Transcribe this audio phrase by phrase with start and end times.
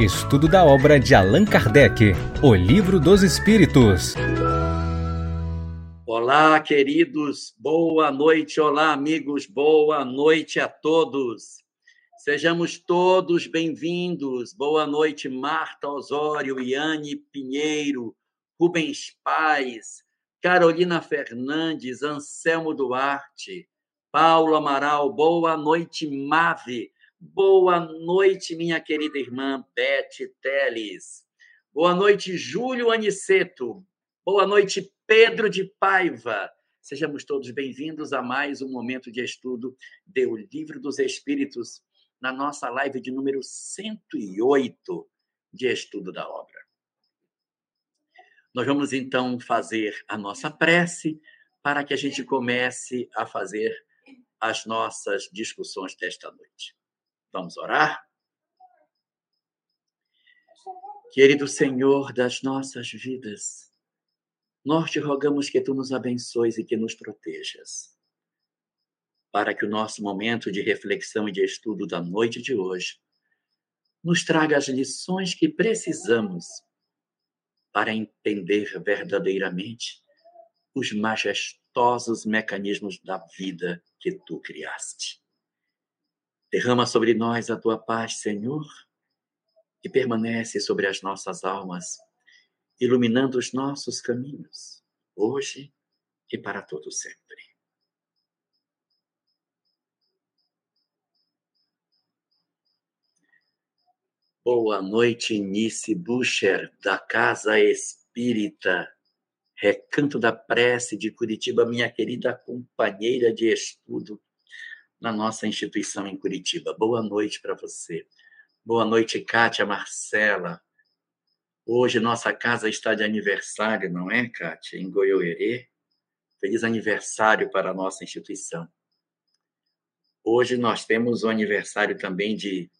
[0.00, 4.14] Estudo da obra de Allan Kardec, O Livro dos Espíritos.
[6.06, 8.58] Olá, queridos, boa noite.
[8.62, 11.62] Olá, amigos, boa noite a todos.
[12.16, 14.54] Sejamos todos bem-vindos.
[14.54, 18.16] Boa noite, Marta Osório, Iane Pinheiro,
[18.58, 20.02] Rubens Paz,
[20.40, 23.68] Carolina Fernandes, Anselmo Duarte,
[24.10, 25.12] Paulo Amaral.
[25.12, 26.90] Boa noite, Mave.
[27.22, 31.22] Boa noite, minha querida irmã Beth Teles.
[31.70, 33.86] Boa noite, Júlio Aniceto.
[34.24, 36.50] Boa noite, Pedro de Paiva.
[36.80, 39.76] Sejamos todos bem-vindos a mais um momento de estudo
[40.06, 41.82] do Livro dos Espíritos,
[42.18, 45.10] na nossa live de número 108
[45.52, 46.58] de estudo da obra.
[48.54, 51.20] Nós vamos então fazer a nossa prece
[51.62, 53.76] para que a gente comece a fazer
[54.40, 56.79] as nossas discussões desta noite.
[57.32, 58.04] Vamos orar?
[61.12, 63.72] Querido Senhor das nossas vidas,
[64.64, 67.96] nós te rogamos que tu nos abençoes e que nos protejas,
[69.30, 73.00] para que o nosso momento de reflexão e de estudo da noite de hoje
[74.02, 76.46] nos traga as lições que precisamos
[77.72, 80.02] para entender verdadeiramente
[80.74, 85.19] os majestosos mecanismos da vida que tu criaste.
[86.52, 88.66] Derrama sobre nós a tua paz, Senhor,
[89.80, 91.96] que permanece sobre as nossas almas,
[92.80, 94.82] iluminando os nossos caminhos,
[95.14, 95.72] hoje
[96.32, 97.20] e para todo sempre.
[104.44, 108.92] Boa noite, Nice Bucher, da Casa Espírita,
[109.54, 114.20] Recanto da Prece de Curitiba, minha querida companheira de estudo
[115.00, 116.76] na nossa instituição em Curitiba.
[116.78, 118.06] Boa noite para você.
[118.62, 120.60] Boa noite, Kátia Marcela.
[121.64, 124.78] Hoje nossa casa está de aniversário, não é, Kátia?
[124.78, 125.68] Em Goiôerê.
[126.38, 128.68] Feliz aniversário para a nossa instituição.
[130.22, 132.70] Hoje nós temos o aniversário também de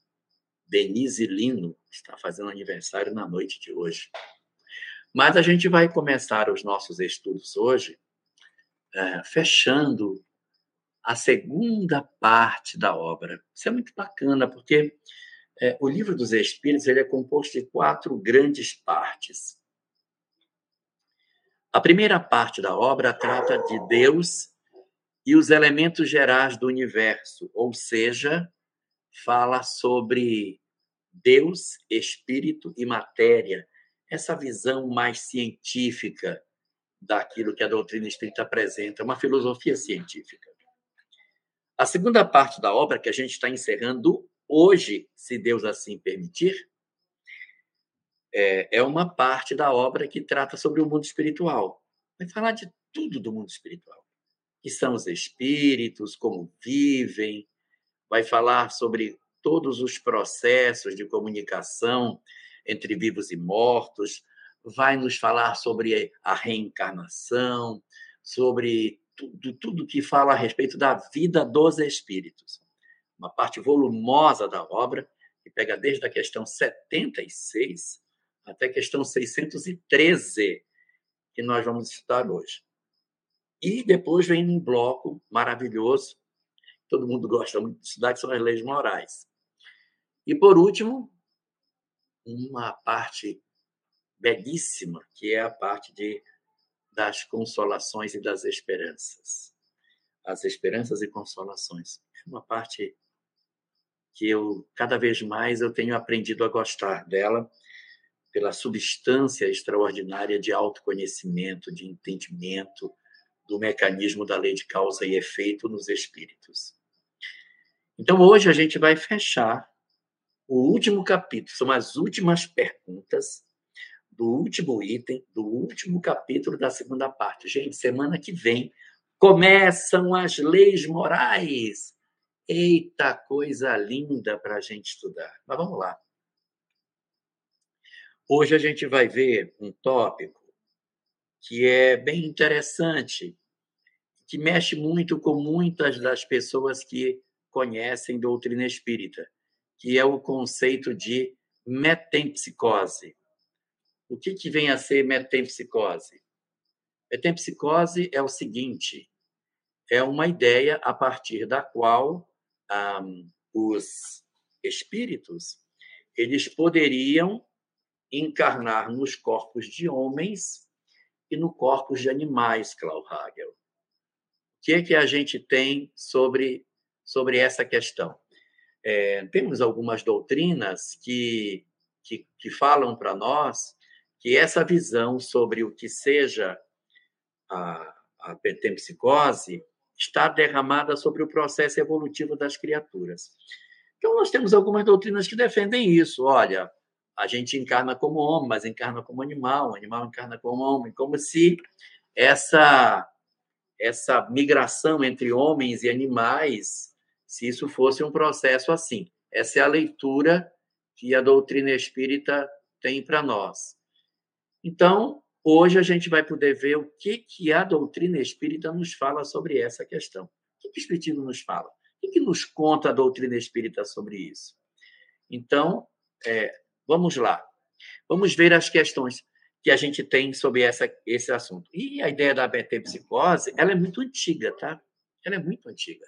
[0.66, 4.10] Denise Lino, que está fazendo aniversário na noite de hoje.
[5.14, 7.98] Mas a gente vai começar os nossos estudos hoje
[8.94, 10.22] é, fechando
[11.03, 13.43] a segunda parte da obra.
[13.55, 14.97] Isso é muito bacana, porque
[15.61, 19.59] é, o livro dos Espíritos ele é composto de quatro grandes partes.
[21.72, 24.49] A primeira parte da obra trata de Deus
[25.25, 28.50] e os elementos gerais do universo, ou seja,
[29.25, 30.61] fala sobre
[31.12, 33.67] Deus, espírito e matéria,
[34.11, 36.43] essa visão mais científica
[37.00, 40.50] daquilo que a doutrina espírita apresenta, uma filosofia científica.
[41.80, 46.68] A segunda parte da obra, que a gente está encerrando hoje, se Deus assim permitir,
[48.34, 51.82] é, é uma parte da obra que trata sobre o mundo espiritual.
[52.19, 54.04] Vai falar de tudo do mundo espiritual,
[54.62, 57.48] que são os espíritos, como vivem,
[58.10, 62.20] vai falar sobre todos os processos de comunicação
[62.66, 64.22] entre vivos e mortos,
[64.62, 67.82] vai nos falar sobre a reencarnação,
[68.22, 72.62] sobre tudo, tudo que fala a respeito da vida dos espíritos.
[73.19, 75.08] Uma parte volumosa da obra,
[75.42, 78.03] que pega desde a questão 76
[78.47, 80.64] até a questão 613,
[81.34, 82.64] que nós vamos estudar hoje.
[83.62, 86.16] E depois vem um bloco maravilhoso,
[86.88, 89.28] todo mundo gosta muito de estudar, que são as leis morais.
[90.26, 91.12] E, por último,
[92.25, 93.42] uma parte
[94.19, 96.22] belíssima, que é a parte de
[96.92, 99.54] das consolações e das esperanças.
[100.24, 102.00] As esperanças e consolações.
[102.26, 102.96] É uma parte
[104.14, 107.50] que eu cada vez mais eu tenho aprendido a gostar dela
[108.32, 112.92] pela substância extraordinária de autoconhecimento, de entendimento
[113.48, 116.74] do mecanismo da lei de causa e efeito nos espíritos.
[117.98, 119.68] Então hoje a gente vai fechar
[120.46, 123.44] o último capítulo, são as últimas perguntas
[124.20, 127.49] do último item, do último capítulo da segunda parte.
[127.49, 128.70] Gente, semana que vem
[129.19, 131.94] começam as leis morais.
[132.46, 135.32] Eita, coisa linda para a gente estudar.
[135.46, 135.99] Mas vamos lá.
[138.28, 140.38] Hoje a gente vai ver um tópico
[141.40, 143.34] que é bem interessante,
[144.26, 149.26] que mexe muito com muitas das pessoas que conhecem doutrina espírita,
[149.78, 151.34] que é o conceito de
[151.67, 153.17] metempsicose.
[154.10, 156.20] O que, que vem a ser metempsicose?
[157.12, 159.08] Metempsicose é o seguinte:
[159.88, 162.28] é uma ideia a partir da qual
[163.00, 164.24] um, os
[164.64, 165.58] espíritos
[166.16, 167.46] eles poderiam
[168.10, 170.68] encarnar nos corpos de homens
[171.30, 173.50] e no corpos de animais, Klaus Hagel.
[173.50, 173.54] O
[174.60, 176.66] que, é que a gente tem sobre,
[177.04, 178.18] sobre essa questão?
[178.84, 181.64] É, temos algumas doutrinas que,
[182.02, 183.78] que, que falam para nós
[184.20, 186.58] que essa visão sobre o que seja
[187.50, 189.64] a, a pentempsicose
[189.99, 193.31] está derramada sobre o processo evolutivo das criaturas.
[193.99, 196.25] Então, nós temos algumas doutrinas que defendem isso.
[196.25, 196.70] Olha,
[197.19, 201.19] a gente encarna como homem, mas encarna como animal, o animal encarna como homem, como
[201.19, 201.56] se
[202.14, 203.06] essa
[203.78, 206.94] essa migração entre homens e animais,
[207.26, 209.11] se isso fosse um processo assim.
[209.32, 210.52] Essa é a leitura
[210.94, 212.46] que a doutrina espírita
[212.82, 213.80] tem para nós.
[214.62, 219.24] Então, hoje a gente vai poder ver o que, que a doutrina espírita nos fala
[219.24, 220.24] sobre essa questão.
[220.24, 220.28] O
[220.60, 221.68] que, que o Espiritismo nos fala?
[221.68, 224.54] O que, que nos conta a doutrina espírita sobre isso?
[225.30, 225.86] Então,
[226.26, 226.52] é,
[226.86, 227.42] vamos lá.
[228.08, 229.24] Vamos ver as questões
[229.62, 231.70] que a gente tem sobre essa, esse assunto.
[231.72, 234.80] E a ideia da metempsicose, ela é muito antiga, tá?
[235.24, 236.06] Ela é muito antiga.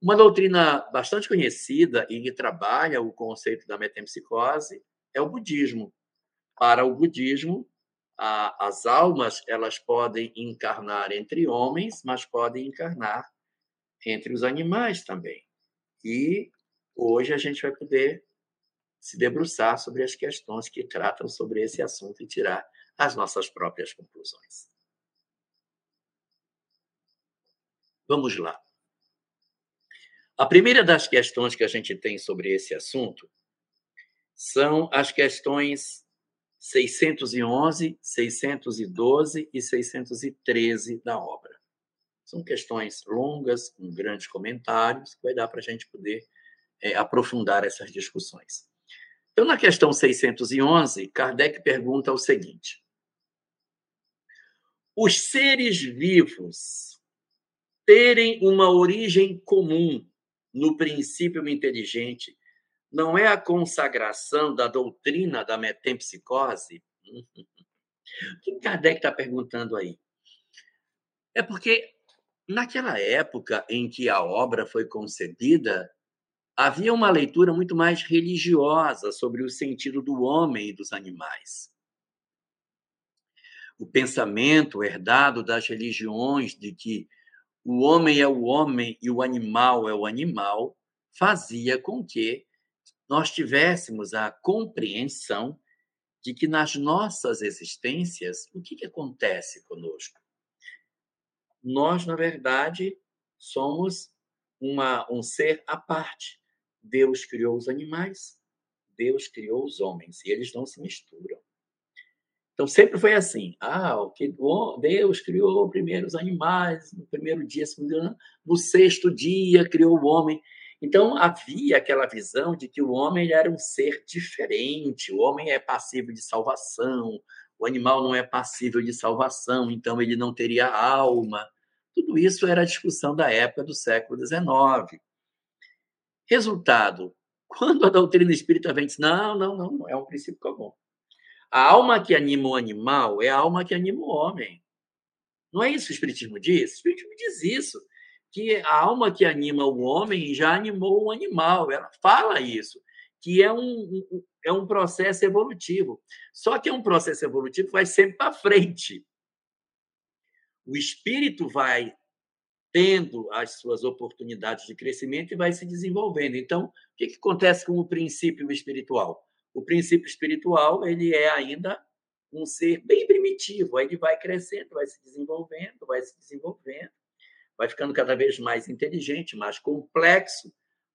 [0.00, 4.82] Uma doutrina bastante conhecida e que trabalha o conceito da metempsicose
[5.14, 5.92] é o budismo.
[6.56, 7.68] Para o budismo,
[8.18, 13.30] a, as almas elas podem encarnar entre homens, mas podem encarnar
[14.04, 15.46] entre os animais também.
[16.04, 16.50] E
[16.96, 18.24] hoje a gente vai poder
[19.00, 23.92] se debruçar sobre as questões que tratam sobre esse assunto e tirar as nossas próprias
[23.92, 24.68] conclusões.
[28.08, 28.60] Vamos lá.
[30.36, 33.30] A primeira das questões que a gente tem sobre esse assunto
[34.34, 36.07] são as questões
[36.58, 41.56] 611, 612 e 613 da obra.
[42.24, 46.22] São questões longas, com grandes comentários, que vai dar para a gente poder
[46.82, 48.68] é, aprofundar essas discussões.
[49.32, 52.82] Então, na questão 611, Kardec pergunta o seguinte:
[54.96, 57.00] Os seres vivos
[57.86, 60.06] terem uma origem comum
[60.52, 62.37] no princípio inteligente
[62.90, 66.82] não é a consagração da doutrina da metempsicose?
[67.04, 69.98] O que Kardec está perguntando aí?
[71.34, 71.94] É porque,
[72.48, 75.90] naquela época em que a obra foi concebida,
[76.56, 81.70] havia uma leitura muito mais religiosa sobre o sentido do homem e dos animais.
[83.78, 87.08] O pensamento herdado das religiões de que
[87.62, 90.76] o homem é o homem e o animal é o animal
[91.16, 92.47] fazia com que
[93.08, 95.58] nós tivéssemos a compreensão
[96.22, 100.20] de que nas nossas existências, o que, que acontece conosco?
[101.62, 102.96] Nós, na verdade,
[103.38, 104.10] somos
[104.60, 106.40] uma, um ser à parte.
[106.82, 108.38] Deus criou os animais,
[108.96, 111.38] Deus criou os homens, e eles não se misturam.
[112.58, 113.54] Então sempre foi assim.
[113.60, 114.34] Ah, o que
[114.80, 117.64] Deus criou primeiro os animais, no primeiro dia,
[118.44, 120.42] no sexto dia criou o homem.
[120.80, 125.58] Então havia aquela visão de que o homem era um ser diferente, o homem é
[125.58, 127.20] passível de salvação,
[127.58, 131.44] o animal não é passível de salvação, então ele não teria alma.
[131.94, 135.02] Tudo isso era a discussão da época do século XIX.
[136.26, 137.14] Resultado,
[137.48, 140.72] quando a doutrina espírita vem diz, não, não, não, não é um princípio comum.
[141.50, 144.62] A alma que anima o animal é a alma que anima o homem.
[145.52, 146.72] Não é isso que o Espiritismo diz?
[146.72, 147.80] O Espiritismo diz isso
[148.30, 151.70] que a alma que anima o homem já animou o animal.
[151.70, 152.80] Ela fala isso,
[153.20, 154.02] que é um,
[154.44, 156.00] é um processo evolutivo.
[156.32, 159.04] Só que é um processo evolutivo que vai sempre para frente.
[160.66, 161.94] O espírito vai
[162.70, 166.36] tendo as suas oportunidades de crescimento e vai se desenvolvendo.
[166.36, 169.26] Então, o que, que acontece com o princípio espiritual?
[169.54, 171.82] O princípio espiritual ele é ainda
[172.30, 173.78] um ser bem primitivo.
[173.78, 176.90] Aí ele vai crescendo, vai se desenvolvendo, vai se desenvolvendo
[177.58, 180.48] vai ficando cada vez mais inteligente, mais complexo.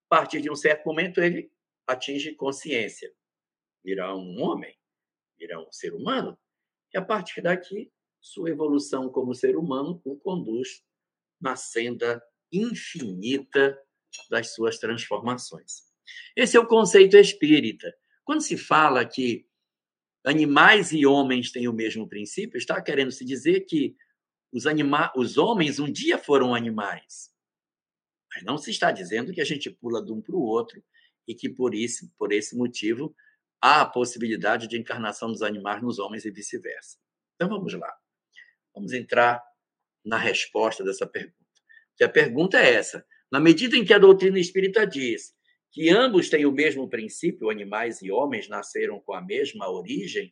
[0.09, 1.51] A partir de um certo momento, ele
[1.85, 3.13] atinge consciência.
[3.83, 4.73] Virá um homem,
[5.37, 6.37] virá um ser humano,
[6.93, 7.91] e a partir daqui,
[8.21, 10.81] sua evolução como ser humano o conduz
[11.41, 13.77] na senda infinita
[14.29, 15.81] das suas transformações.
[16.35, 17.93] Esse é o conceito espírita.
[18.23, 19.45] Quando se fala que
[20.23, 23.97] animais e homens têm o mesmo princípio, está querendo se dizer que
[24.53, 27.33] os, anima os homens um dia foram animais.
[28.33, 30.81] Mas não se está dizendo que a gente pula de um para o outro
[31.27, 33.15] e que por isso, por esse motivo,
[33.61, 36.97] há a possibilidade de encarnação dos animais nos homens e vice-versa.
[37.35, 37.91] Então vamos lá.
[38.75, 39.41] Vamos entrar
[40.05, 41.35] na resposta dessa pergunta.
[41.97, 45.33] Que a pergunta é essa: na medida em que a doutrina espírita diz
[45.71, 50.31] que ambos têm o mesmo princípio, animais e homens nasceram com a mesma origem,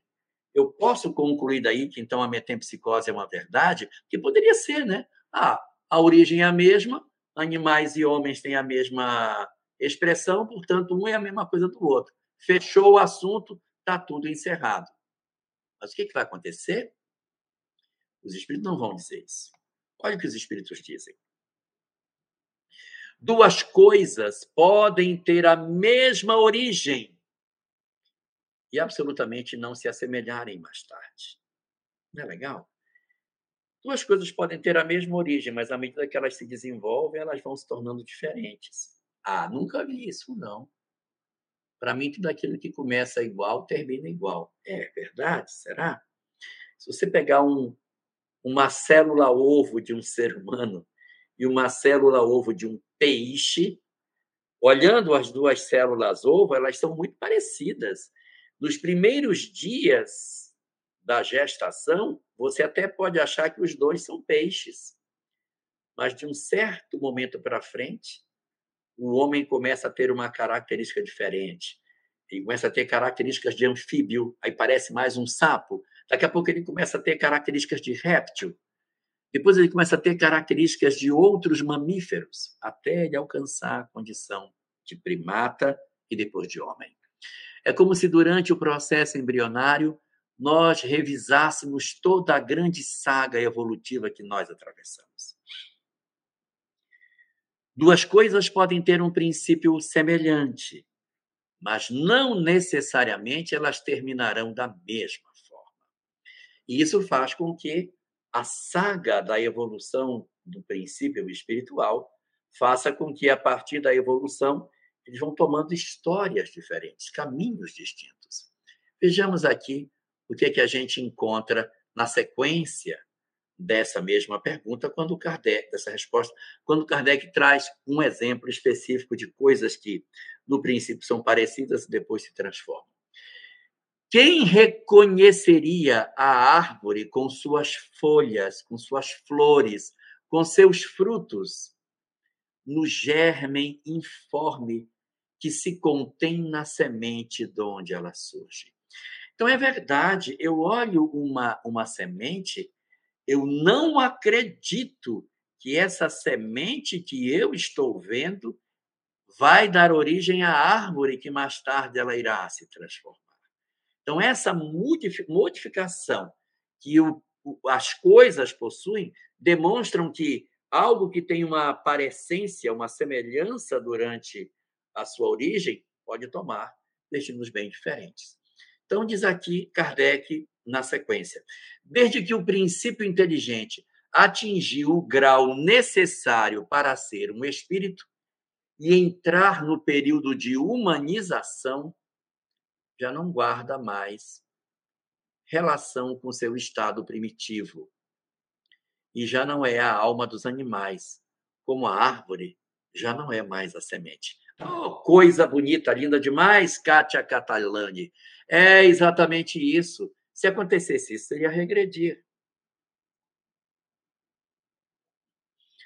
[0.53, 3.89] eu posso concluir daí que então a metempsicose é uma verdade?
[4.09, 5.05] Que poderia ser, né?
[5.31, 7.05] Ah, a origem é a mesma,
[7.35, 12.13] animais e homens têm a mesma expressão, portanto, um é a mesma coisa do outro.
[12.37, 14.87] Fechou o assunto, está tudo encerrado.
[15.79, 16.93] Mas o que, que vai acontecer?
[18.23, 19.51] Os espíritos não vão dizer isso.
[20.03, 21.15] Olha o que os espíritos dizem.
[23.19, 27.15] Duas coisas podem ter a mesma origem
[28.71, 31.39] e absolutamente não se assemelharem mais tarde.
[32.13, 32.69] Não é legal?
[33.83, 37.41] Duas coisas podem ter a mesma origem, mas à medida que elas se desenvolvem, elas
[37.41, 39.01] vão se tornando diferentes.
[39.23, 40.69] Ah, nunca vi isso, não.
[41.79, 44.53] Para mim, tudo aquilo que começa igual termina igual.
[44.65, 45.51] É verdade?
[45.51, 45.99] Será?
[46.77, 47.75] Se você pegar um,
[48.43, 50.87] uma célula ovo de um ser humano
[51.39, 53.81] e uma célula ovo de um peixe,
[54.61, 58.11] olhando as duas células ovo, elas são muito parecidas.
[58.61, 60.53] Nos primeiros dias
[61.01, 64.95] da gestação, você até pode achar que os dois são peixes.
[65.97, 68.23] Mas de um certo momento para frente,
[68.95, 71.79] o homem começa a ter uma característica diferente.
[72.29, 75.83] Ele começa a ter características de anfíbio, aí parece mais um sapo.
[76.07, 78.55] Daqui a pouco ele começa a ter características de réptil.
[79.33, 84.53] Depois ele começa a ter características de outros mamíferos, até ele alcançar a condição
[84.85, 85.75] de primata
[86.11, 86.95] e depois de homem.
[87.63, 89.99] É como se durante o processo embrionário
[90.37, 95.37] nós revisássemos toda a grande saga evolutiva que nós atravessamos.
[97.75, 100.85] Duas coisas podem ter um princípio semelhante,
[101.61, 105.87] mas não necessariamente elas terminarão da mesma forma.
[106.67, 107.93] E isso faz com que
[108.33, 112.11] a saga da evolução do princípio espiritual
[112.57, 114.67] faça com que, a partir da evolução,
[115.11, 118.49] eles vão tomando histórias diferentes, caminhos distintos.
[119.01, 119.91] Vejamos aqui
[120.29, 122.97] o que, é que a gente encontra na sequência
[123.59, 129.75] dessa mesma pergunta quando Kardec, dessa resposta, quando Kardec traz um exemplo específico de coisas
[129.75, 130.05] que,
[130.47, 132.85] no princípio, são parecidas e depois se transformam.
[134.09, 139.93] Quem reconheceria a árvore com suas folhas, com suas flores,
[140.29, 141.75] com seus frutos,
[142.65, 144.90] no germe informe
[145.41, 148.71] que se contém na semente de onde ela surge?
[149.33, 152.71] Então, é verdade, eu olho uma, uma semente
[153.27, 155.27] eu não acredito
[155.59, 158.59] que essa semente que eu estou vendo
[159.39, 163.19] vai dar origem à árvore que mais tarde ela irá se transformar.
[164.01, 166.31] Então, essa modificação
[166.81, 167.23] que o,
[167.67, 174.51] as coisas possuem demonstram que algo que tem uma parecência, uma semelhança durante
[174.95, 176.73] a sua origem, pode tomar
[177.11, 178.37] destinos bem diferentes.
[178.85, 181.43] Então, diz aqui Kardec na sequência.
[181.83, 188.05] Desde que o princípio inteligente atingiu o grau necessário para ser um espírito
[188.79, 191.95] e entrar no período de humanização,
[192.99, 194.43] já não guarda mais
[195.45, 197.91] relação com seu estado primitivo.
[199.13, 201.21] E já não é a alma dos animais,
[201.65, 202.57] como a árvore
[202.95, 204.37] já não é mais a semente.
[204.63, 208.11] Oh, coisa bonita, linda demais, Kátia Catalani.
[208.49, 210.13] É exatamente isso.
[210.33, 212.23] Se acontecesse isso, seria regredir.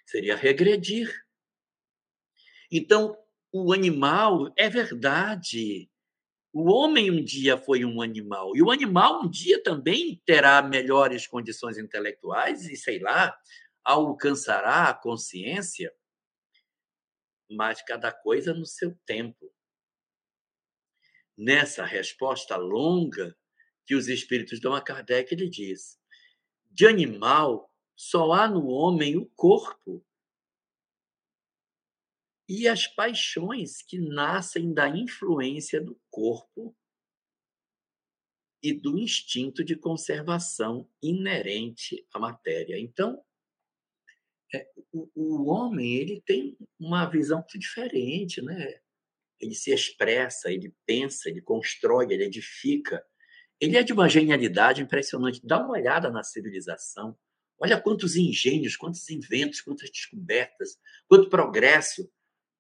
[0.06, 1.14] Seria regredir.
[2.72, 3.18] Então,
[3.52, 5.90] o animal é verdade.
[6.54, 11.28] O homem um dia foi um animal, e o animal um dia também terá melhores
[11.28, 13.38] condições intelectuais e, sei lá,
[13.84, 15.94] alcançará a consciência,
[17.50, 19.54] mas cada coisa no seu tempo.
[21.38, 23.38] Nessa resposta longa,
[23.86, 26.00] que os espíritos dão a Kardec, ele diz:
[26.72, 30.06] de animal só há no homem o corpo
[32.48, 36.76] e as paixões que nascem da influência do corpo
[38.62, 42.80] e do instinto de conservação inerente à matéria.
[42.80, 43.24] Então,
[44.54, 48.80] é, o, o, homem ele tem uma visão muito diferente, né?
[49.40, 53.04] Ele se expressa, ele pensa, ele constrói, ele edifica
[53.60, 55.42] ele é de uma genialidade impressionante.
[55.44, 57.18] Dá uma olhada na civilização.
[57.58, 62.10] Olha quantos engenhos, quantos inventos, quantas descobertas, quanto progresso.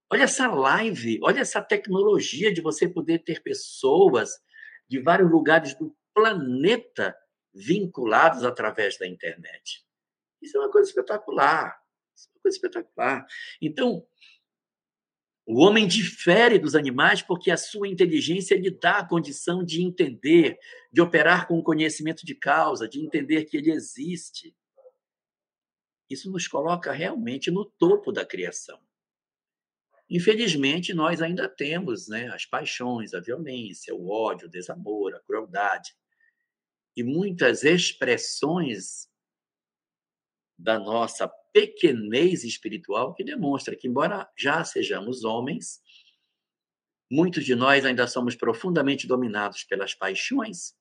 [0.09, 4.31] Olha essa live, olha essa tecnologia de você poder ter pessoas
[4.87, 7.15] de vários lugares do planeta
[7.53, 9.84] vinculados através da internet.
[10.41, 11.77] Isso é uma coisa espetacular.
[12.15, 13.25] Isso é uma coisa espetacular.
[13.61, 14.05] Então,
[15.47, 20.57] O homem difere dos animais porque a sua inteligência lhe dá a condição de entender,
[20.91, 24.55] de operar com conhecimento de causa, de entender que ele existe.
[26.09, 28.79] Isso nos coloca realmente no topo da criação.
[30.09, 35.95] Infelizmente, nós ainda temos né, as paixões, a violência, o ódio, o desamor, a crueldade
[36.95, 39.07] e muitas expressões
[40.57, 45.81] da nossa pequenez espiritual que demonstra que, embora já sejamos homens,
[47.11, 50.73] muitos de nós ainda somos profundamente dominados pelas paixões,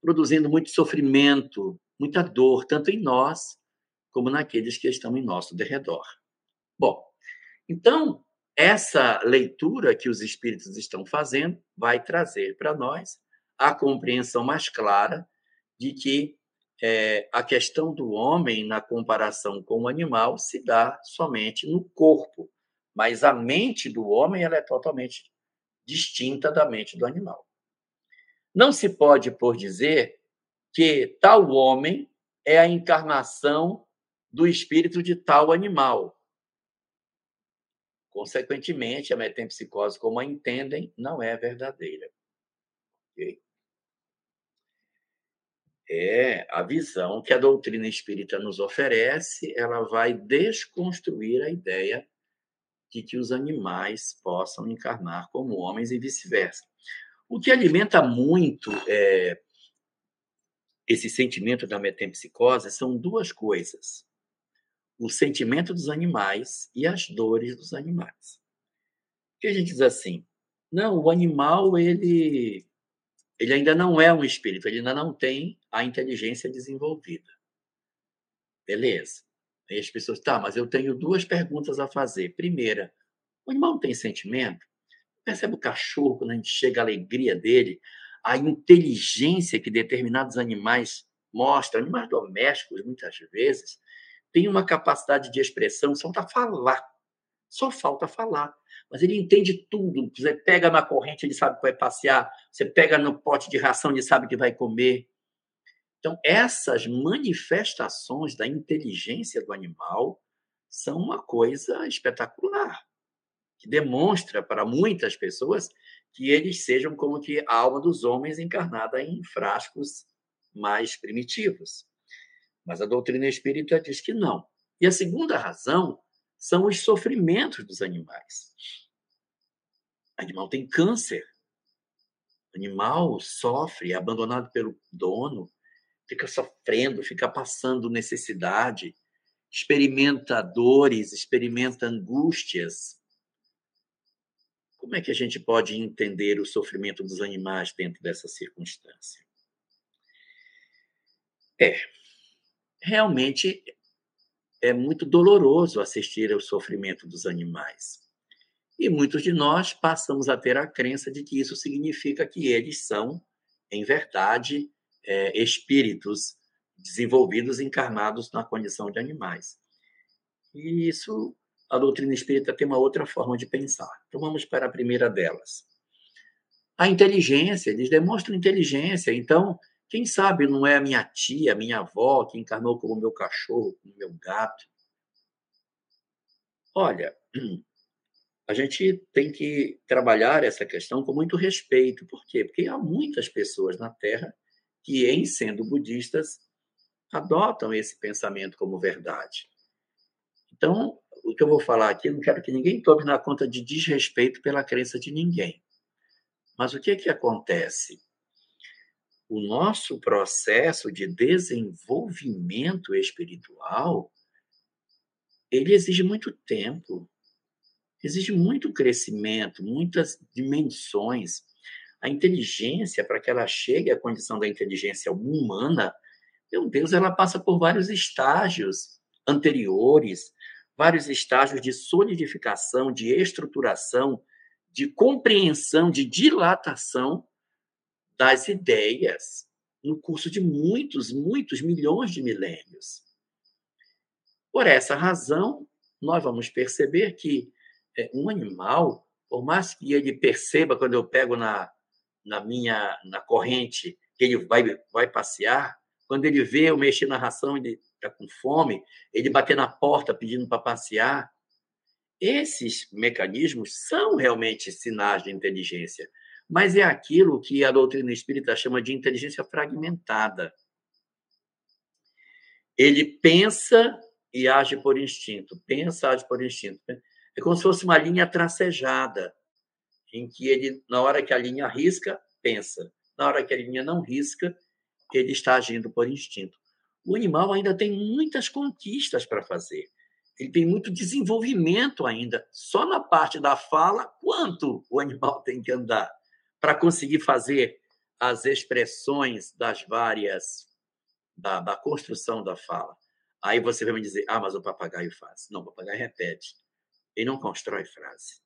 [0.00, 3.58] produzindo muito sofrimento, muita dor, tanto em nós
[4.12, 6.04] como naqueles que estão em nosso derredor.
[6.78, 7.02] Bom,
[7.68, 8.24] então,
[8.56, 13.18] essa leitura que os espíritos estão fazendo vai trazer para nós
[13.58, 15.28] a compreensão mais clara
[15.78, 16.35] de que
[16.82, 22.50] é, a questão do homem na comparação com o animal se dá somente no corpo,
[22.94, 25.30] mas a mente do homem ela é totalmente
[25.86, 27.46] distinta da mente do animal.
[28.54, 30.18] Não se pode, por dizer,
[30.72, 32.10] que tal homem
[32.44, 33.86] é a encarnação
[34.30, 36.18] do espírito de tal animal.
[38.10, 42.10] Consequentemente, a metempsicose, como a entendem, não é verdadeira.
[43.12, 43.42] Okay?
[45.88, 52.06] É a visão que a doutrina espírita nos oferece, ela vai desconstruir a ideia
[52.90, 56.64] de que os animais possam encarnar como homens e vice-versa.
[57.28, 59.40] O que alimenta muito é,
[60.86, 64.06] esse sentimento da metempsicose são duas coisas:
[64.98, 68.40] o sentimento dos animais e as dores dos animais.
[69.40, 70.24] Que a gente diz assim,
[70.70, 72.66] não, o animal ele
[73.38, 77.30] ele ainda não é um espírito, ele ainda não tem a inteligência desenvolvida.
[78.66, 79.22] Beleza.
[79.70, 82.30] Aí as pessoas, tá, mas eu tenho duas perguntas a fazer.
[82.36, 82.92] Primeira,
[83.44, 84.64] o não tem sentimento?
[85.24, 87.80] Percebe o cachorro, quando a gente chega a alegria dele,
[88.24, 93.78] a inteligência que determinados animais mostram, animais domésticos, muitas vezes,
[94.32, 96.95] tem uma capacidade de expressão, só falta falar.
[97.48, 98.54] Só falta falar
[98.90, 100.10] mas ele entende tudo.
[100.16, 102.30] Você pega na corrente, ele sabe que vai passear.
[102.50, 105.08] Você pega no pote de ração, ele sabe que vai comer.
[105.98, 110.22] Então, essas manifestações da inteligência do animal
[110.68, 112.80] são uma coisa espetacular,
[113.58, 115.68] que demonstra para muitas pessoas
[116.12, 120.06] que eles sejam como que a alma dos homens encarnada em frascos
[120.54, 121.86] mais primitivos.
[122.64, 124.46] Mas a doutrina espírita diz que não.
[124.80, 125.98] E a segunda razão
[126.38, 128.54] são os sofrimentos dos animais.
[130.18, 131.24] O animal tem câncer.
[132.54, 135.50] O animal sofre, é abandonado pelo dono,
[136.06, 138.94] fica sofrendo, fica passando necessidade,
[139.50, 143.00] experimenta dores, experimenta angústias.
[144.78, 149.24] Como é que a gente pode entender o sofrimento dos animais dentro dessa circunstância?
[151.60, 151.80] É,
[152.80, 153.62] realmente
[154.66, 158.00] é muito doloroso assistir ao sofrimento dos animais.
[158.78, 162.84] E muitos de nós passamos a ter a crença de que isso significa que eles
[162.84, 163.22] são,
[163.70, 164.68] em verdade,
[165.04, 166.36] é, espíritos
[166.76, 169.56] desenvolvidos, encarnados na condição de animais.
[170.52, 171.34] E isso,
[171.70, 173.90] a doutrina espírita tem uma outra forma de pensar.
[174.08, 175.64] Então vamos para a primeira delas.
[176.76, 181.78] A inteligência, eles demonstram inteligência, então quem sabe não é a minha tia, a minha
[181.78, 184.64] avó, que encarnou como meu cachorro, como meu gato.
[186.74, 187.16] Olha,
[188.48, 192.06] a gente tem que trabalhar essa questão com muito respeito.
[192.06, 192.44] Por quê?
[192.44, 194.34] Porque há muitas pessoas na Terra
[194.82, 196.40] que, em sendo budistas,
[197.12, 199.48] adotam esse pensamento como verdade.
[200.52, 203.60] Então, o que eu vou falar aqui, não quero que ninguém tome na conta de
[203.60, 205.62] desrespeito pela crença de ninguém.
[206.58, 208.00] Mas o que, que acontece?
[209.28, 214.10] O nosso processo de desenvolvimento espiritual
[215.50, 217.08] ele exige muito tempo,
[218.02, 221.42] exige muito crescimento, muitas dimensões.
[222.00, 225.94] A inteligência, para que ela chegue à condição da inteligência humana,
[226.52, 230.32] meu Deus, ela passa por vários estágios anteriores,
[230.76, 234.22] vários estágios de solidificação, de estruturação,
[234.70, 237.26] de compreensão, de dilatação
[238.18, 239.46] das ideias
[239.82, 243.02] no curso de muitos, muitos milhões de milênios.
[244.52, 245.66] Por essa razão,
[246.00, 247.52] nós vamos perceber que
[247.96, 251.70] é, um animal, por mais que ele perceba quando eu pego na,
[252.24, 255.76] na minha na corrente que ele vai, vai passear,
[256.08, 260.14] quando ele vê eu mexer na ração, ele está com fome, ele bater na porta
[260.14, 261.30] pedindo para passear,
[262.20, 266.08] esses mecanismos são realmente sinais de inteligência,
[266.48, 270.52] mas é aquilo que a doutrina espírita chama de inteligência fragmentada.
[272.76, 273.98] Ele pensa
[274.32, 276.80] e age por instinto, pensa, age por instinto.
[277.36, 279.34] É como se fosse uma linha tracejada,
[280.12, 282.92] em que ele, na hora que a linha risca, pensa.
[283.18, 284.56] Na hora que a linha não risca,
[285.12, 286.56] ele está agindo por instinto.
[287.04, 289.86] O animal ainda tem muitas conquistas para fazer
[290.38, 292.46] ele tem muito desenvolvimento ainda.
[292.52, 296.10] Só na parte da fala, quanto o animal tem que andar
[296.60, 297.78] para conseguir fazer
[298.18, 300.66] as expressões das várias
[301.36, 302.96] da, da, construção da fala.
[303.42, 305.46] Aí você vai me dizer, ah, mas o papagaio faz.
[305.50, 306.54] Não, o papagaio repete.
[307.14, 308.40] Ele não constrói frase.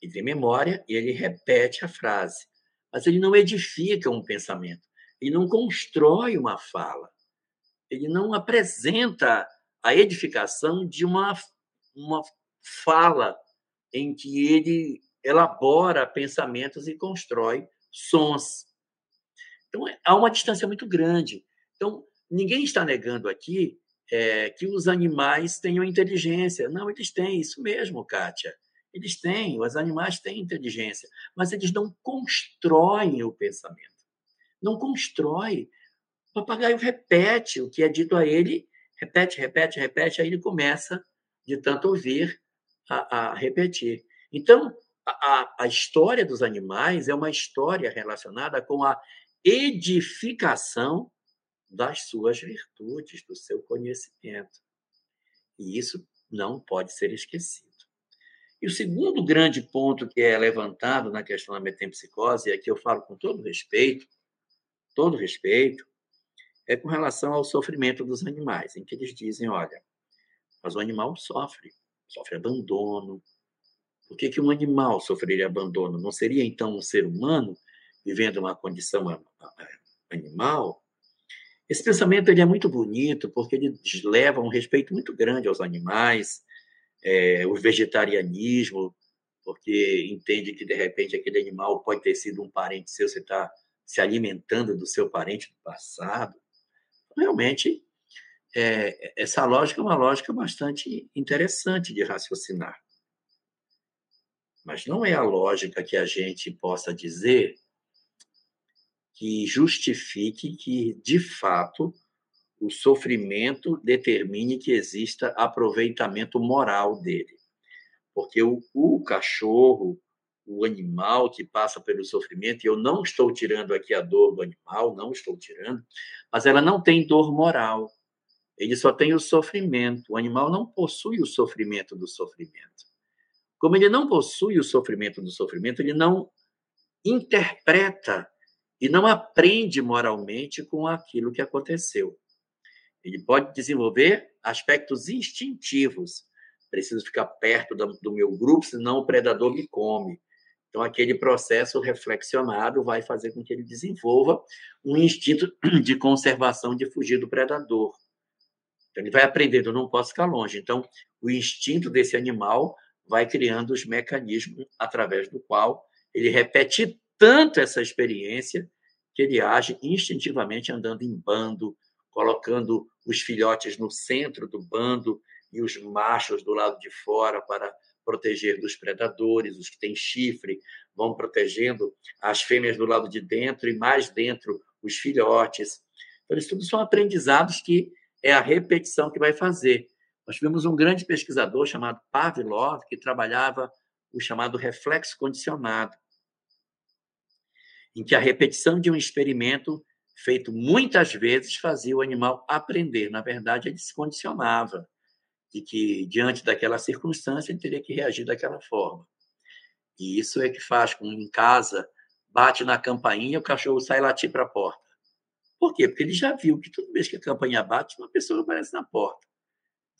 [0.00, 2.46] Ele tem memória e ele repete a frase.
[2.92, 4.88] Mas ele não edifica um pensamento.
[5.20, 7.08] Ele não constrói uma fala.
[7.90, 9.46] Ele não apresenta
[9.82, 11.38] a edificação de uma,
[11.94, 12.22] uma
[12.84, 13.36] fala
[13.92, 18.66] em que ele elabora pensamentos e constrói sons.
[19.68, 21.44] Então, é, há uma distância muito grande.
[21.76, 23.78] Então, ninguém está negando aqui
[24.10, 26.68] é, que os animais tenham inteligência.
[26.68, 28.54] Não, eles têm, isso mesmo, Kátia.
[28.92, 34.04] Eles têm, os animais têm inteligência, mas eles não constroem o pensamento.
[34.60, 35.68] Não constrói.
[36.30, 38.68] O papagaio repete o que é dito a ele
[39.00, 41.02] repete, repete, repete, aí ele começa,
[41.46, 42.38] de tanto ouvir,
[42.88, 44.04] a, a repetir.
[44.30, 44.76] Então,
[45.10, 49.00] a, a história dos animais é uma história relacionada com a
[49.44, 51.10] edificação
[51.68, 54.58] das suas virtudes, do seu conhecimento.
[55.58, 57.70] E isso não pode ser esquecido.
[58.60, 62.76] E o segundo grande ponto que é levantado na questão da metempsicose, e aqui eu
[62.76, 64.06] falo com todo respeito,
[64.94, 65.86] todo respeito,
[66.66, 69.82] é com relação ao sofrimento dos animais, em que eles dizem, olha,
[70.62, 71.72] mas o animal sofre,
[72.06, 73.22] sofre abandono.
[74.10, 75.96] Por que, que um animal sofreria abandono?
[75.96, 77.56] Não seria, então, um ser humano
[78.04, 79.06] vivendo uma condição
[80.10, 80.82] animal?
[81.68, 86.42] Esse pensamento ele é muito bonito, porque ele leva um respeito muito grande aos animais,
[87.04, 88.92] é, o vegetarianismo,
[89.44, 93.48] porque entende que, de repente, aquele animal pode ter sido um parente seu, você está
[93.86, 96.34] se alimentando do seu parente do passado
[97.16, 97.84] realmente,
[98.56, 102.76] é, essa lógica é uma lógica bastante interessante de raciocinar.
[104.64, 107.56] Mas não é a lógica que a gente possa dizer
[109.14, 111.94] que justifique que, de fato,
[112.60, 117.36] o sofrimento determine que exista aproveitamento moral dele.
[118.14, 119.98] Porque o, o cachorro,
[120.46, 124.42] o animal que passa pelo sofrimento, e eu não estou tirando aqui a dor do
[124.42, 125.82] animal, não estou tirando,
[126.30, 127.90] mas ela não tem dor moral.
[128.58, 130.12] Ele só tem o sofrimento.
[130.12, 132.89] O animal não possui o sofrimento do sofrimento.
[133.60, 136.30] Como ele não possui o sofrimento do sofrimento, ele não
[137.04, 138.26] interpreta
[138.80, 142.18] e não aprende moralmente com aquilo que aconteceu.
[143.04, 146.24] Ele pode desenvolver aspectos instintivos.
[146.70, 150.18] Preciso ficar perto do meu grupo, senão o predador me come.
[150.70, 154.42] Então, aquele processo reflexionado vai fazer com que ele desenvolva
[154.84, 157.92] um instinto de conservação, de fugir do predador.
[158.90, 160.58] Então, ele vai aprendendo, não posso ficar longe.
[160.58, 160.82] Então,
[161.20, 165.84] o instinto desse animal vai criando os mecanismos através do qual
[166.14, 168.68] ele repete tanto essa experiência
[169.14, 171.76] que ele age instintivamente andando em bando,
[172.10, 175.20] colocando os filhotes no centro do bando
[175.52, 177.72] e os machos do lado de fora para
[178.04, 180.58] proteger dos predadores, os que têm chifre
[180.96, 185.82] vão protegendo as fêmeas do lado de dentro e mais dentro os filhotes.
[186.24, 189.86] Então, isso tudo são aprendizados que é a repetição que vai fazer.
[190.30, 193.68] Nós tivemos um grande pesquisador chamado Pavlov, que trabalhava
[194.12, 195.90] o chamado reflexo condicionado,
[197.96, 203.10] em que a repetição de um experimento feito muitas vezes fazia o animal aprender.
[203.10, 204.88] Na verdade, ele se condicionava
[205.52, 209.04] de que, diante daquela circunstância, ele teria que reagir daquela forma.
[209.98, 211.90] E isso é que faz com em casa,
[212.28, 214.80] bate na campainha, o cachorro sai latir para a porta.
[215.58, 215.88] Por quê?
[215.88, 218.84] Porque ele já viu que toda vez que a campainha bate, uma pessoa aparece na
[218.84, 219.28] porta.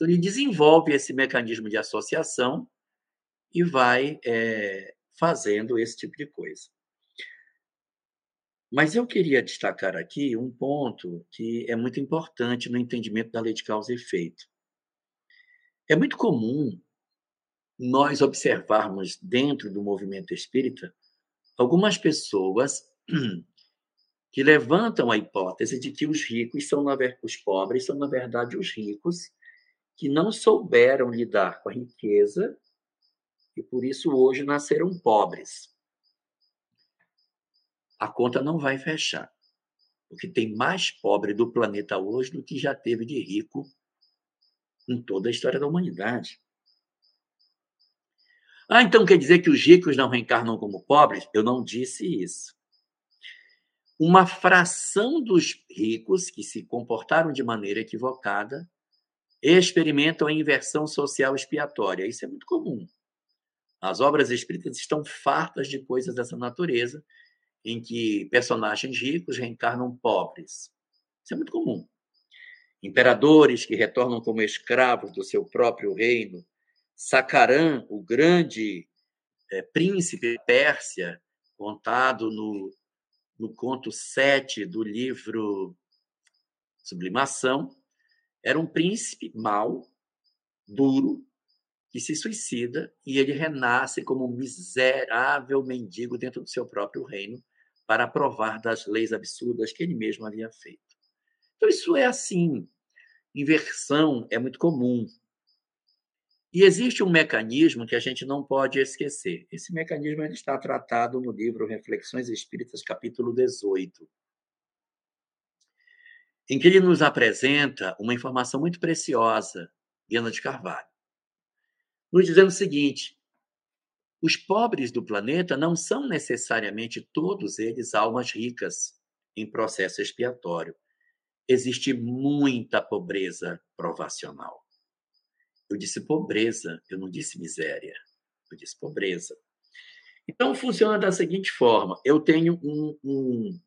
[0.01, 2.67] Então, ele desenvolve esse mecanismo de associação
[3.53, 6.71] e vai é, fazendo esse tipo de coisa.
[8.73, 13.53] Mas eu queria destacar aqui um ponto que é muito importante no entendimento da lei
[13.53, 14.47] de causa e efeito.
[15.87, 16.81] É muito comum
[17.79, 20.95] nós observarmos dentro do movimento espírita
[21.59, 22.81] algumas pessoas
[24.33, 26.87] que levantam a hipótese de que os ricos são
[27.23, 29.31] os pobres são na verdade os ricos
[30.01, 32.59] que não souberam lidar com a riqueza
[33.55, 35.71] e por isso hoje nasceram pobres.
[37.99, 39.31] A conta não vai fechar,
[40.09, 43.71] porque tem mais pobre do planeta hoje do que já teve de rico
[44.89, 46.41] em toda a história da humanidade.
[48.71, 51.29] Ah, então quer dizer que os ricos não reencarnam como pobres?
[51.35, 52.57] Eu não disse isso.
[53.99, 58.67] Uma fração dos ricos que se comportaram de maneira equivocada
[59.43, 62.07] experimentam a inversão social expiatória.
[62.07, 62.87] Isso é muito comum.
[63.81, 67.03] As obras espíritas estão fartas de coisas dessa natureza,
[67.65, 70.71] em que personagens ricos reencarnam pobres.
[71.25, 71.87] Isso é muito comum.
[72.83, 76.45] Imperadores que retornam como escravos do seu próprio reino.
[76.95, 78.87] Sacarã, o grande
[79.51, 81.21] é, príncipe Pérsia,
[81.57, 82.71] contado no,
[83.39, 85.77] no conto 7 do livro
[86.79, 87.75] Sublimação,
[88.43, 89.87] era um príncipe mau,
[90.67, 91.25] duro,
[91.91, 97.43] que se suicida e ele renasce como um miserável mendigo dentro do seu próprio reino
[97.87, 100.81] para provar das leis absurdas que ele mesmo havia feito.
[101.57, 102.69] Então, isso é assim.
[103.35, 105.07] Inversão é muito comum.
[106.53, 109.47] E existe um mecanismo que a gente não pode esquecer.
[109.51, 114.09] Esse mecanismo está tratado no livro Reflexões Espíritas, capítulo 18
[116.51, 119.73] em que ele nos apresenta uma informação muito preciosa,
[120.09, 120.89] Viana de Carvalho,
[122.13, 123.17] nos dizendo o seguinte:
[124.21, 129.01] os pobres do planeta não são necessariamente todos eles almas ricas
[129.37, 130.75] em processo expiatório.
[131.49, 134.61] Existe muita pobreza provacional.
[135.71, 137.95] Eu disse pobreza, eu não disse miséria,
[138.51, 139.37] eu disse pobreza.
[140.29, 143.61] Então, funciona da seguinte forma: eu tenho um, um,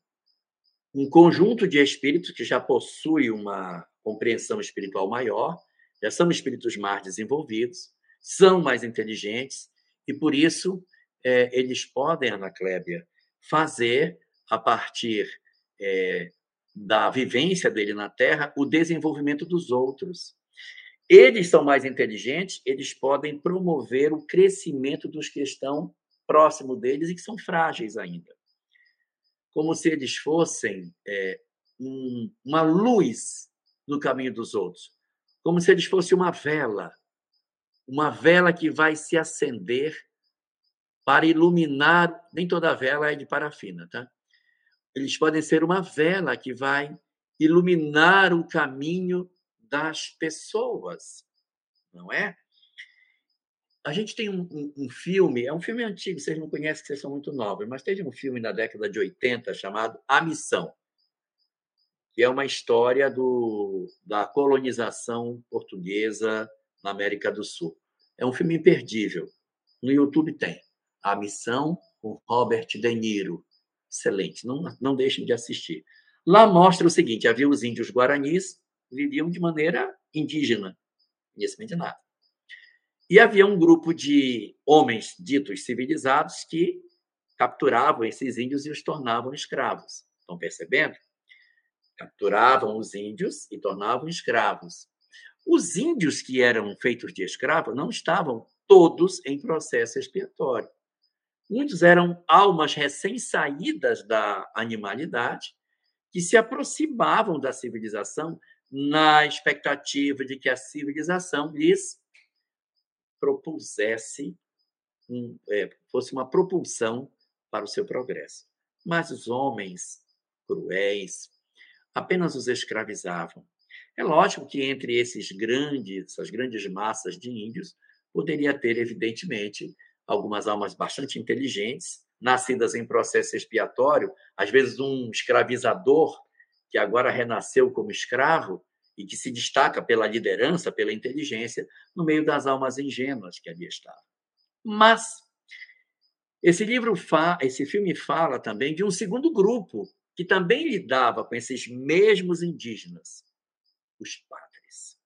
[0.93, 5.57] um conjunto de espíritos que já possui uma compreensão espiritual maior,
[6.01, 9.69] já são espíritos mais desenvolvidos, são mais inteligentes
[10.07, 10.85] e por isso
[11.23, 13.07] é, eles podem, Ana Clébia,
[13.49, 15.27] fazer a partir
[15.81, 16.31] é,
[16.75, 20.35] da vivência dele na Terra o desenvolvimento dos outros.
[21.09, 25.93] Eles são mais inteligentes, eles podem promover o crescimento dos que estão
[26.27, 28.33] próximo deles e que são frágeis ainda
[29.53, 31.39] como se eles fossem é,
[31.79, 33.49] um, uma luz
[33.87, 34.91] no caminho dos outros,
[35.43, 36.91] como se eles fossem uma vela,
[37.87, 39.95] uma vela que vai se acender
[41.05, 42.27] para iluminar.
[42.33, 44.09] Nem toda vela é de parafina, tá?
[44.95, 46.97] Eles podem ser uma vela que vai
[47.39, 51.25] iluminar o caminho das pessoas,
[51.91, 52.37] não é?
[53.85, 57.01] A gente tem um, um, um, filme, é um filme antigo, vocês não conhecem, vocês
[57.01, 60.73] são muito novos, mas teve um filme na década de 80 chamado A Missão,
[62.13, 66.49] que é uma história do, da colonização portuguesa
[66.81, 67.77] na América do Sul.
[68.17, 69.27] É um filme imperdível.
[69.81, 70.61] No YouTube tem.
[71.01, 73.45] A Missão, com Robert De Niro.
[73.91, 75.83] Excelente, não, não deixem de assistir.
[76.25, 80.77] Lá mostra o seguinte: havia os índios guaranis, viviam de maneira indígena,
[81.35, 82.02] de nada.
[83.13, 86.81] E havia um grupo de homens ditos civilizados que
[87.37, 90.03] capturavam esses índios e os tornavam escravos.
[90.19, 90.95] Estão percebendo?
[91.95, 94.87] Capturavam os índios e tornavam escravos.
[95.45, 100.69] Os índios que eram feitos de escravos não estavam todos em processo expiatório.
[101.47, 105.53] Muitos eram almas recém-saídas da animalidade
[106.11, 108.39] que se aproximavam da civilização
[108.71, 112.01] na expectativa de que a civilização lhes
[113.23, 114.37] propusesse,
[115.09, 117.09] um, é, fosse uma propulsão
[117.49, 118.45] para o seu progresso.
[118.85, 120.01] Mas os homens
[120.45, 121.29] cruéis
[121.95, 123.45] apenas os escravizavam.
[123.97, 127.77] É lógico que entre esses grandes, essas grandes massas de índios,
[128.11, 129.73] poderia ter, evidentemente,
[130.05, 136.19] algumas almas bastante inteligentes, nascidas em processo expiatório, às vezes um escravizador
[136.69, 138.65] que agora renasceu como escravo,
[138.97, 143.65] e que se destaca pela liderança, pela inteligência, no meio das almas ingênuas que ali
[143.65, 144.03] estavam.
[144.63, 145.23] Mas
[146.41, 146.93] esse livro,
[147.41, 153.25] esse filme fala também de um segundo grupo que também lidava com esses mesmos indígenas,
[153.99, 154.99] os padres.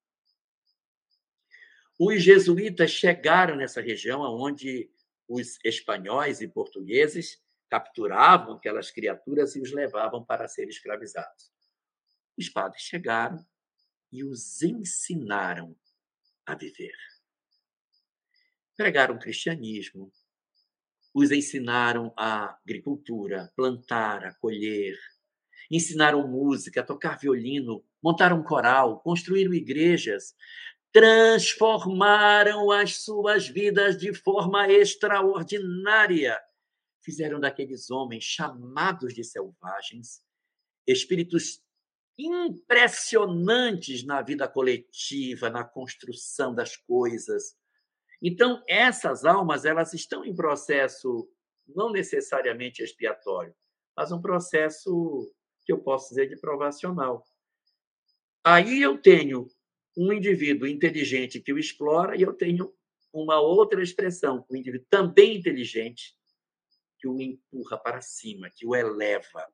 [2.00, 4.92] Os jesuítas chegaram nessa região onde
[5.28, 11.52] os espanhóis e portugueses capturavam aquelas criaturas e os levavam para serem escravizados.
[12.38, 13.46] Os padres chegaram
[14.12, 15.76] e os ensinaram
[16.46, 16.96] a viver.
[18.76, 20.12] Pregaram o cristianismo,
[21.14, 24.98] os ensinaram a agricultura, plantar, a colher,
[25.70, 30.36] ensinaram música, tocar violino, montaram coral, construíram igrejas,
[30.92, 36.40] transformaram as suas vidas de forma extraordinária.
[37.02, 40.22] Fizeram daqueles homens chamados de selvagens
[40.86, 41.62] espíritos
[42.18, 47.56] impressionantes na vida coletiva, na construção das coisas.
[48.22, 51.30] Então, essas almas, elas estão em processo
[51.68, 53.54] não necessariamente expiatório,
[53.96, 55.32] mas um processo
[55.66, 57.24] que eu posso dizer de provacional.
[58.44, 59.48] Aí eu tenho
[59.96, 62.74] um indivíduo inteligente que o explora e eu tenho
[63.12, 66.16] uma outra expressão, um indivíduo também inteligente
[67.00, 69.46] que o empurra para cima, que o eleva.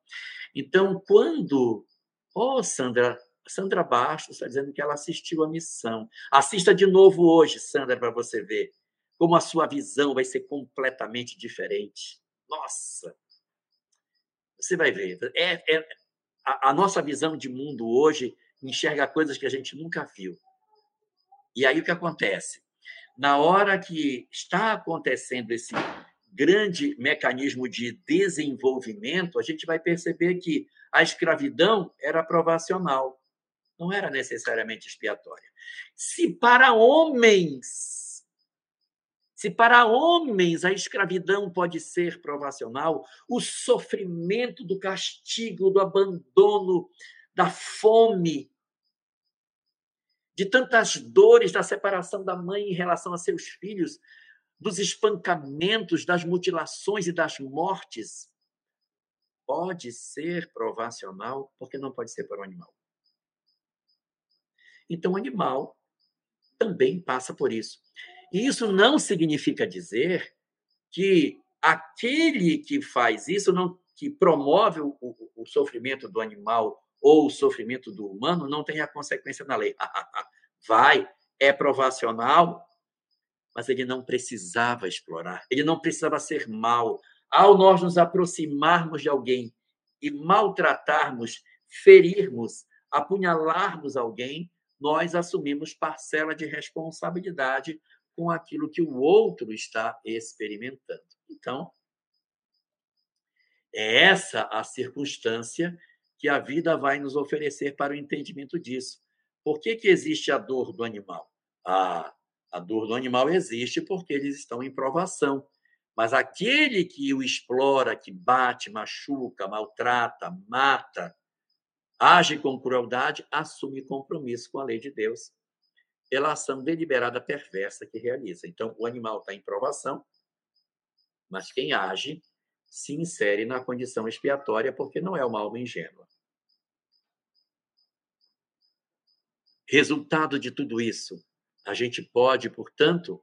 [0.54, 1.86] Então, quando
[2.34, 6.08] Oh, Sandra, Sandra Bastos está dizendo que ela assistiu a missão.
[6.32, 8.72] Assista de novo hoje, Sandra, para você ver
[9.16, 12.20] como a sua visão vai ser completamente diferente.
[12.48, 13.14] Nossa!
[14.58, 15.18] Você vai ver.
[15.36, 15.86] É, é
[16.44, 20.36] a, a nossa visão de mundo hoje enxerga coisas que a gente nunca viu.
[21.54, 22.62] E aí o que acontece?
[23.16, 25.74] Na hora que está acontecendo esse
[26.34, 33.22] grande mecanismo de desenvolvimento, a gente vai perceber que a escravidão era provacional,
[33.78, 35.48] não era necessariamente expiatória.
[35.94, 38.26] Se para homens,
[39.34, 46.90] se para homens a escravidão pode ser provacional, o sofrimento do castigo, do abandono,
[47.34, 48.50] da fome,
[50.36, 54.00] de tantas dores da separação da mãe em relação a seus filhos,
[54.64, 58.30] dos espancamentos, das mutilações e das mortes,
[59.46, 62.74] pode ser provacional, porque não pode ser para o animal.
[64.88, 65.76] Então, o animal
[66.58, 67.78] também passa por isso.
[68.32, 70.34] E isso não significa dizer
[70.90, 77.26] que aquele que faz isso, não, que promove o, o, o sofrimento do animal ou
[77.26, 79.76] o sofrimento do humano, não tenha consequência na lei.
[80.66, 81.06] Vai,
[81.38, 82.66] é provacional,
[83.54, 89.08] mas ele não precisava explorar, ele não precisava ser mal, ao nós nos aproximarmos de
[89.08, 89.54] alguém
[90.00, 91.42] e maltratarmos,
[91.82, 97.80] ferirmos, apunhalarmos alguém, nós assumimos parcela de responsabilidade
[98.14, 101.02] com aquilo que o outro está experimentando.
[101.28, 101.70] Então,
[103.74, 105.76] é essa a circunstância
[106.18, 109.02] que a vida vai nos oferecer para o entendimento disso.
[109.42, 111.30] Por que, que existe a dor do animal?
[111.66, 112.14] Ah,
[112.54, 115.44] a dor do animal existe porque eles estão em provação.
[115.96, 121.12] Mas aquele que o explora, que bate, machuca, maltrata, mata,
[121.98, 125.32] age com crueldade, assume compromisso com a lei de Deus
[126.08, 128.46] pela ação deliberada perversa que realiza.
[128.46, 130.04] Então, o animal está em provação,
[131.28, 132.22] mas quem age
[132.68, 136.06] se insere na condição expiatória porque não é uma alma ingênua.
[139.66, 141.24] Resultado de tudo isso,
[141.64, 143.20] a gente pode, portanto,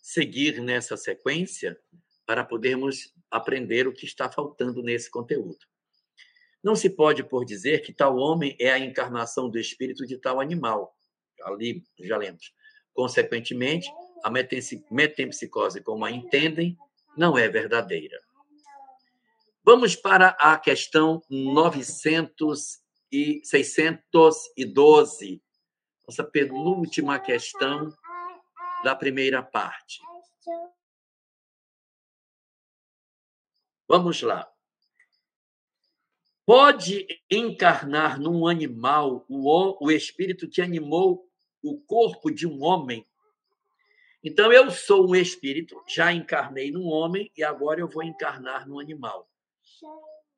[0.00, 1.78] seguir nessa sequência
[2.26, 5.58] para podermos aprender o que está faltando nesse conteúdo.
[6.62, 10.40] Não se pode por dizer que tal homem é a encarnação do espírito de tal
[10.40, 10.96] animal.
[11.42, 12.52] Ali já lemos.
[12.94, 13.88] Consequentemente,
[14.22, 14.30] a
[14.90, 16.76] metempsicose, como a entendem,
[17.16, 18.18] não é verdadeira.
[19.64, 22.80] Vamos para a questão 900
[23.10, 25.42] e 612,
[26.06, 27.92] nossa penúltima questão
[28.82, 30.00] da primeira parte.
[33.88, 34.50] Vamos lá.
[36.44, 41.28] Pode encarnar num animal o, o espírito que animou
[41.62, 43.06] o corpo de um homem?
[44.24, 48.78] Então, eu sou um espírito, já encarnei num homem e agora eu vou encarnar num
[48.78, 49.28] animal.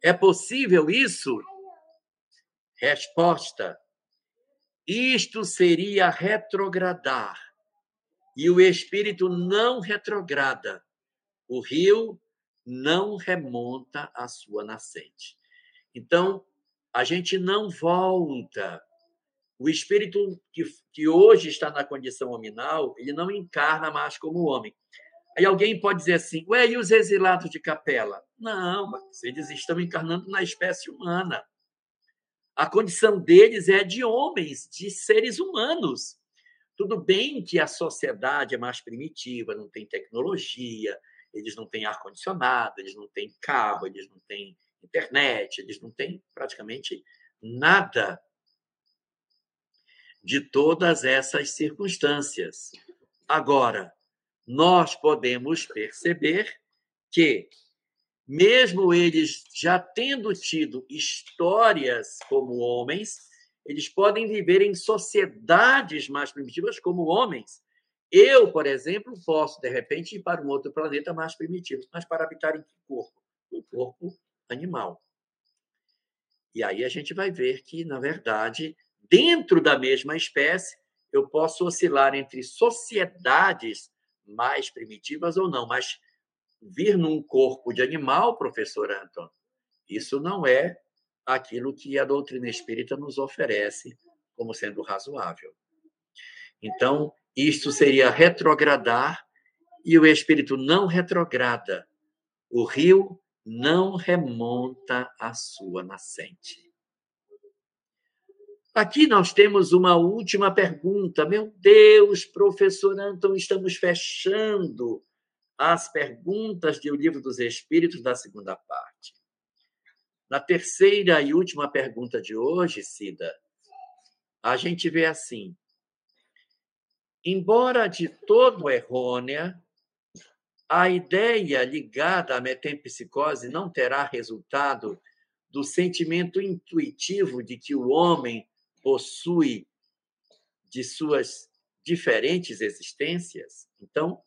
[0.02, 1.42] É possível isso?
[2.76, 3.78] Resposta:
[4.86, 7.38] Isto seria retrogradar
[8.36, 10.82] e o espírito não retrograda.
[11.48, 12.20] O rio
[12.66, 15.38] não remonta à sua nascente.
[15.94, 16.44] Então,
[16.92, 18.82] a gente não volta.
[19.58, 24.74] O espírito que, que hoje está na condição hominal, ele não encarna mais como homem.
[25.36, 28.22] Aí alguém pode dizer assim, ué, e os exilados de capela?
[28.38, 28.90] Não,
[29.22, 31.44] eles estão encarnando na espécie humana.
[32.54, 36.18] A condição deles é de homens, de seres humanos.
[36.76, 40.98] Tudo bem que a sociedade é mais primitiva, não tem tecnologia,
[41.32, 46.22] eles não têm ar-condicionado, eles não têm carro, eles não têm internet, eles não têm
[46.34, 47.02] praticamente
[47.42, 48.20] nada
[50.22, 52.70] de todas essas circunstâncias.
[53.28, 53.92] Agora,
[54.46, 56.60] nós podemos perceber
[57.10, 57.48] que,
[58.26, 63.28] mesmo eles já tendo tido histórias como homens,
[63.66, 67.62] eles podem viver em sociedades mais primitivas como homens.
[68.10, 72.24] Eu, por exemplo, posso, de repente, ir para um outro planeta mais primitivo, mas para
[72.24, 73.20] habitar em que corpo?
[73.50, 74.16] Um corpo
[74.48, 75.02] animal.
[76.54, 78.76] E aí a gente vai ver que, na verdade,
[79.10, 80.76] dentro da mesma espécie,
[81.12, 83.90] eu posso oscilar entre sociedades
[84.26, 85.98] mais primitivas ou não, mas
[86.72, 89.28] vir num corpo de animal, professor Anton,
[89.88, 90.76] isso não é
[91.26, 93.96] aquilo que a doutrina espírita nos oferece
[94.36, 95.52] como sendo razoável.
[96.62, 99.24] Então, isto seria retrogradar
[99.84, 101.86] e o espírito não retrograda.
[102.50, 106.72] O rio não remonta à sua nascente.
[108.74, 111.24] Aqui nós temos uma última pergunta.
[111.24, 115.02] Meu Deus, professor Anton, estamos fechando
[115.56, 119.14] as perguntas do Livro dos Espíritos da segunda parte.
[120.28, 123.32] Na terceira e última pergunta de hoje, Cida,
[124.42, 125.56] a gente vê assim:
[127.24, 129.62] embora de todo errônea,
[130.68, 135.00] a ideia ligada à metempsicose não terá resultado
[135.50, 138.48] do sentimento intuitivo de que o homem
[138.82, 139.68] possui
[140.68, 141.48] de suas
[141.84, 143.68] diferentes existências.
[143.80, 144.23] Então,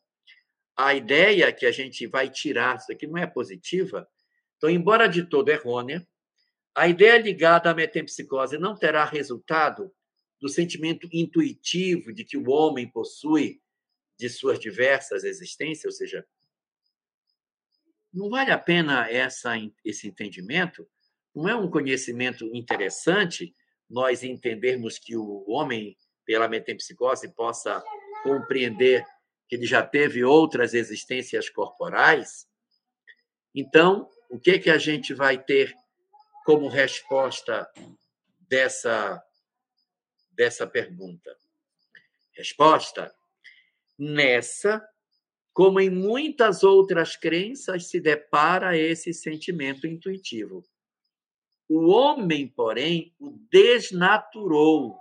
[0.77, 4.07] a ideia que a gente vai tirar, isso aqui não é positiva,
[4.57, 6.07] então, embora de todo errônea,
[6.75, 9.91] a ideia ligada à metempsicose não terá resultado
[10.39, 13.59] do sentimento intuitivo de que o homem possui
[14.17, 16.25] de suas diversas existências, ou seja,
[18.13, 19.53] não vale a pena essa,
[19.83, 20.87] esse entendimento?
[21.35, 23.55] Não é um conhecimento interessante
[23.89, 27.83] nós entendermos que o homem, pela metempsicose, possa
[28.23, 29.05] compreender
[29.55, 32.47] ele já teve outras existências corporais?
[33.53, 35.73] Então, o que que a gente vai ter
[36.45, 37.69] como resposta
[38.49, 39.23] dessa
[40.31, 41.35] dessa pergunta?
[42.33, 43.13] Resposta:
[43.97, 44.87] nessa,
[45.53, 50.63] como em muitas outras crenças, se depara esse sentimento intuitivo.
[51.67, 54.97] O homem, porém, o desnaturou,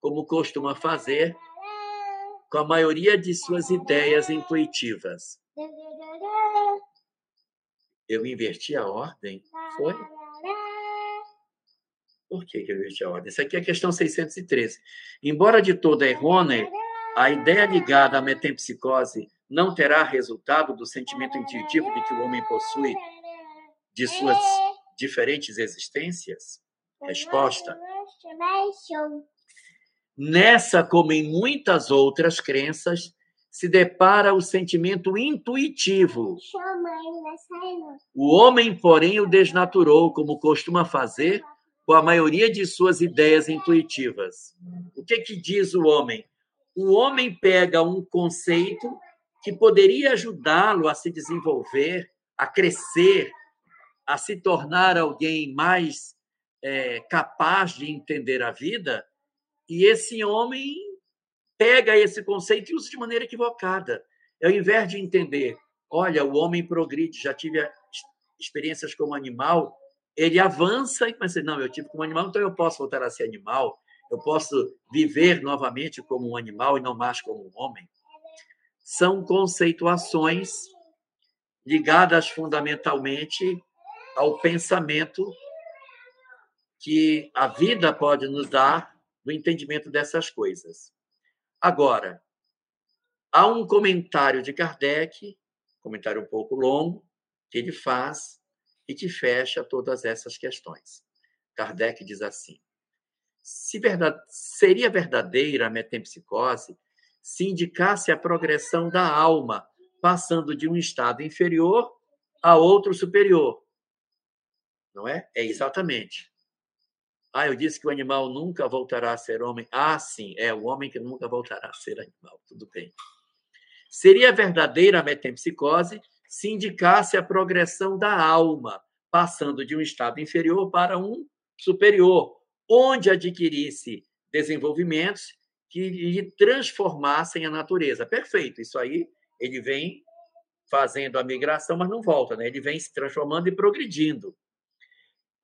[0.00, 1.34] como costuma fazer
[2.54, 5.40] com a maioria de suas ideias intuitivas.
[8.08, 9.42] Eu inverti a ordem?
[9.76, 9.92] Foi?
[12.28, 13.28] Por que, eu inverti a ordem?
[13.28, 14.78] Isso aqui é a questão 613.
[15.20, 16.70] Embora de toda errônea,
[17.16, 22.44] a ideia ligada à metempsicose não terá resultado do sentimento intuitivo de que o homem
[22.44, 22.94] possui
[23.92, 24.38] de suas
[24.96, 26.62] diferentes existências?
[27.02, 27.76] Resposta:
[30.16, 33.14] Nessa, como em muitas outras crenças,
[33.50, 36.36] se depara o sentimento intuitivo.
[38.14, 41.42] O homem, porém, o desnaturou, como costuma fazer
[41.86, 44.56] com a maioria de suas ideias intuitivas.
[44.96, 46.24] O que, que diz o homem?
[46.74, 48.98] O homem pega um conceito
[49.42, 53.30] que poderia ajudá-lo a se desenvolver, a crescer,
[54.06, 56.16] a se tornar alguém mais
[56.62, 59.04] é, capaz de entender a vida,
[59.68, 60.74] e esse homem
[61.56, 64.04] pega esse conceito e usa de maneira equivocada.
[64.42, 65.56] Ao invés de entender,
[65.90, 67.66] olha, o homem progride, já tive
[68.38, 69.76] experiências como animal,
[70.16, 73.24] ele avança e pensa, não, eu tive como animal, então eu posso voltar a ser
[73.24, 73.78] animal,
[74.10, 77.88] eu posso viver novamente como um animal e não mais como um homem.
[78.80, 80.52] São conceituações
[81.66, 83.58] ligadas fundamentalmente
[84.14, 85.24] ao pensamento
[86.78, 88.93] que a vida pode nos dar
[89.24, 90.92] no entendimento dessas coisas.
[91.60, 92.22] Agora,
[93.32, 95.38] há um comentário de Kardec,
[95.80, 97.06] comentário um pouco longo,
[97.50, 98.40] que ele faz
[98.86, 101.02] e que fecha todas essas questões.
[101.54, 102.60] Kardec diz assim:
[103.42, 106.78] se verdade, seria verdadeira a metempsicose
[107.22, 109.66] se indicasse a progressão da alma,
[110.00, 111.90] passando de um estado inferior
[112.42, 113.64] a outro superior.
[114.94, 115.28] Não é?
[115.34, 116.33] É exatamente.
[117.34, 119.66] Ah, eu disse que o animal nunca voltará a ser homem.
[119.72, 122.40] Ah, sim, é o homem que nunca voltará a ser animal.
[122.46, 122.92] Tudo bem.
[123.90, 128.80] Seria verdadeira a metempsicose se indicasse a progressão da alma,
[129.10, 131.26] passando de um estado inferior para um
[131.60, 132.36] superior,
[132.70, 135.34] onde adquirisse desenvolvimentos
[135.68, 138.06] que lhe transformassem a natureza.
[138.06, 139.08] Perfeito, isso aí
[139.40, 140.04] ele vem
[140.70, 142.46] fazendo a migração, mas não volta, né?
[142.46, 144.36] ele vem se transformando e progredindo.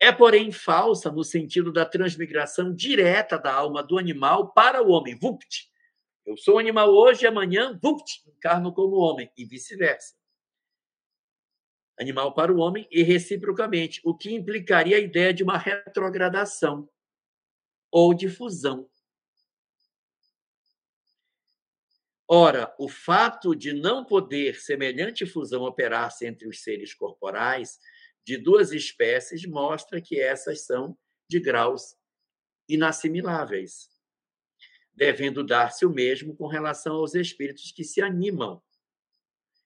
[0.00, 5.14] É, porém, falsa no sentido da transmigração direta da alma do animal para o homem.
[5.14, 5.68] Vupt.
[6.24, 10.14] Eu sou animal hoje e amanhã, vupt, encarno como homem, e vice-versa.
[11.98, 16.88] Animal para o homem e reciprocamente, o que implicaria a ideia de uma retrogradação.
[17.92, 18.88] ou de fusão.
[22.28, 27.78] Ora, o fato de não poder semelhante fusão operar-se entre os seres corporais
[28.24, 30.96] de duas espécies mostra que essas são
[31.28, 31.96] de graus
[32.68, 33.88] inassimiláveis,
[34.94, 38.62] devendo dar-se o mesmo com relação aos espíritos que se animam.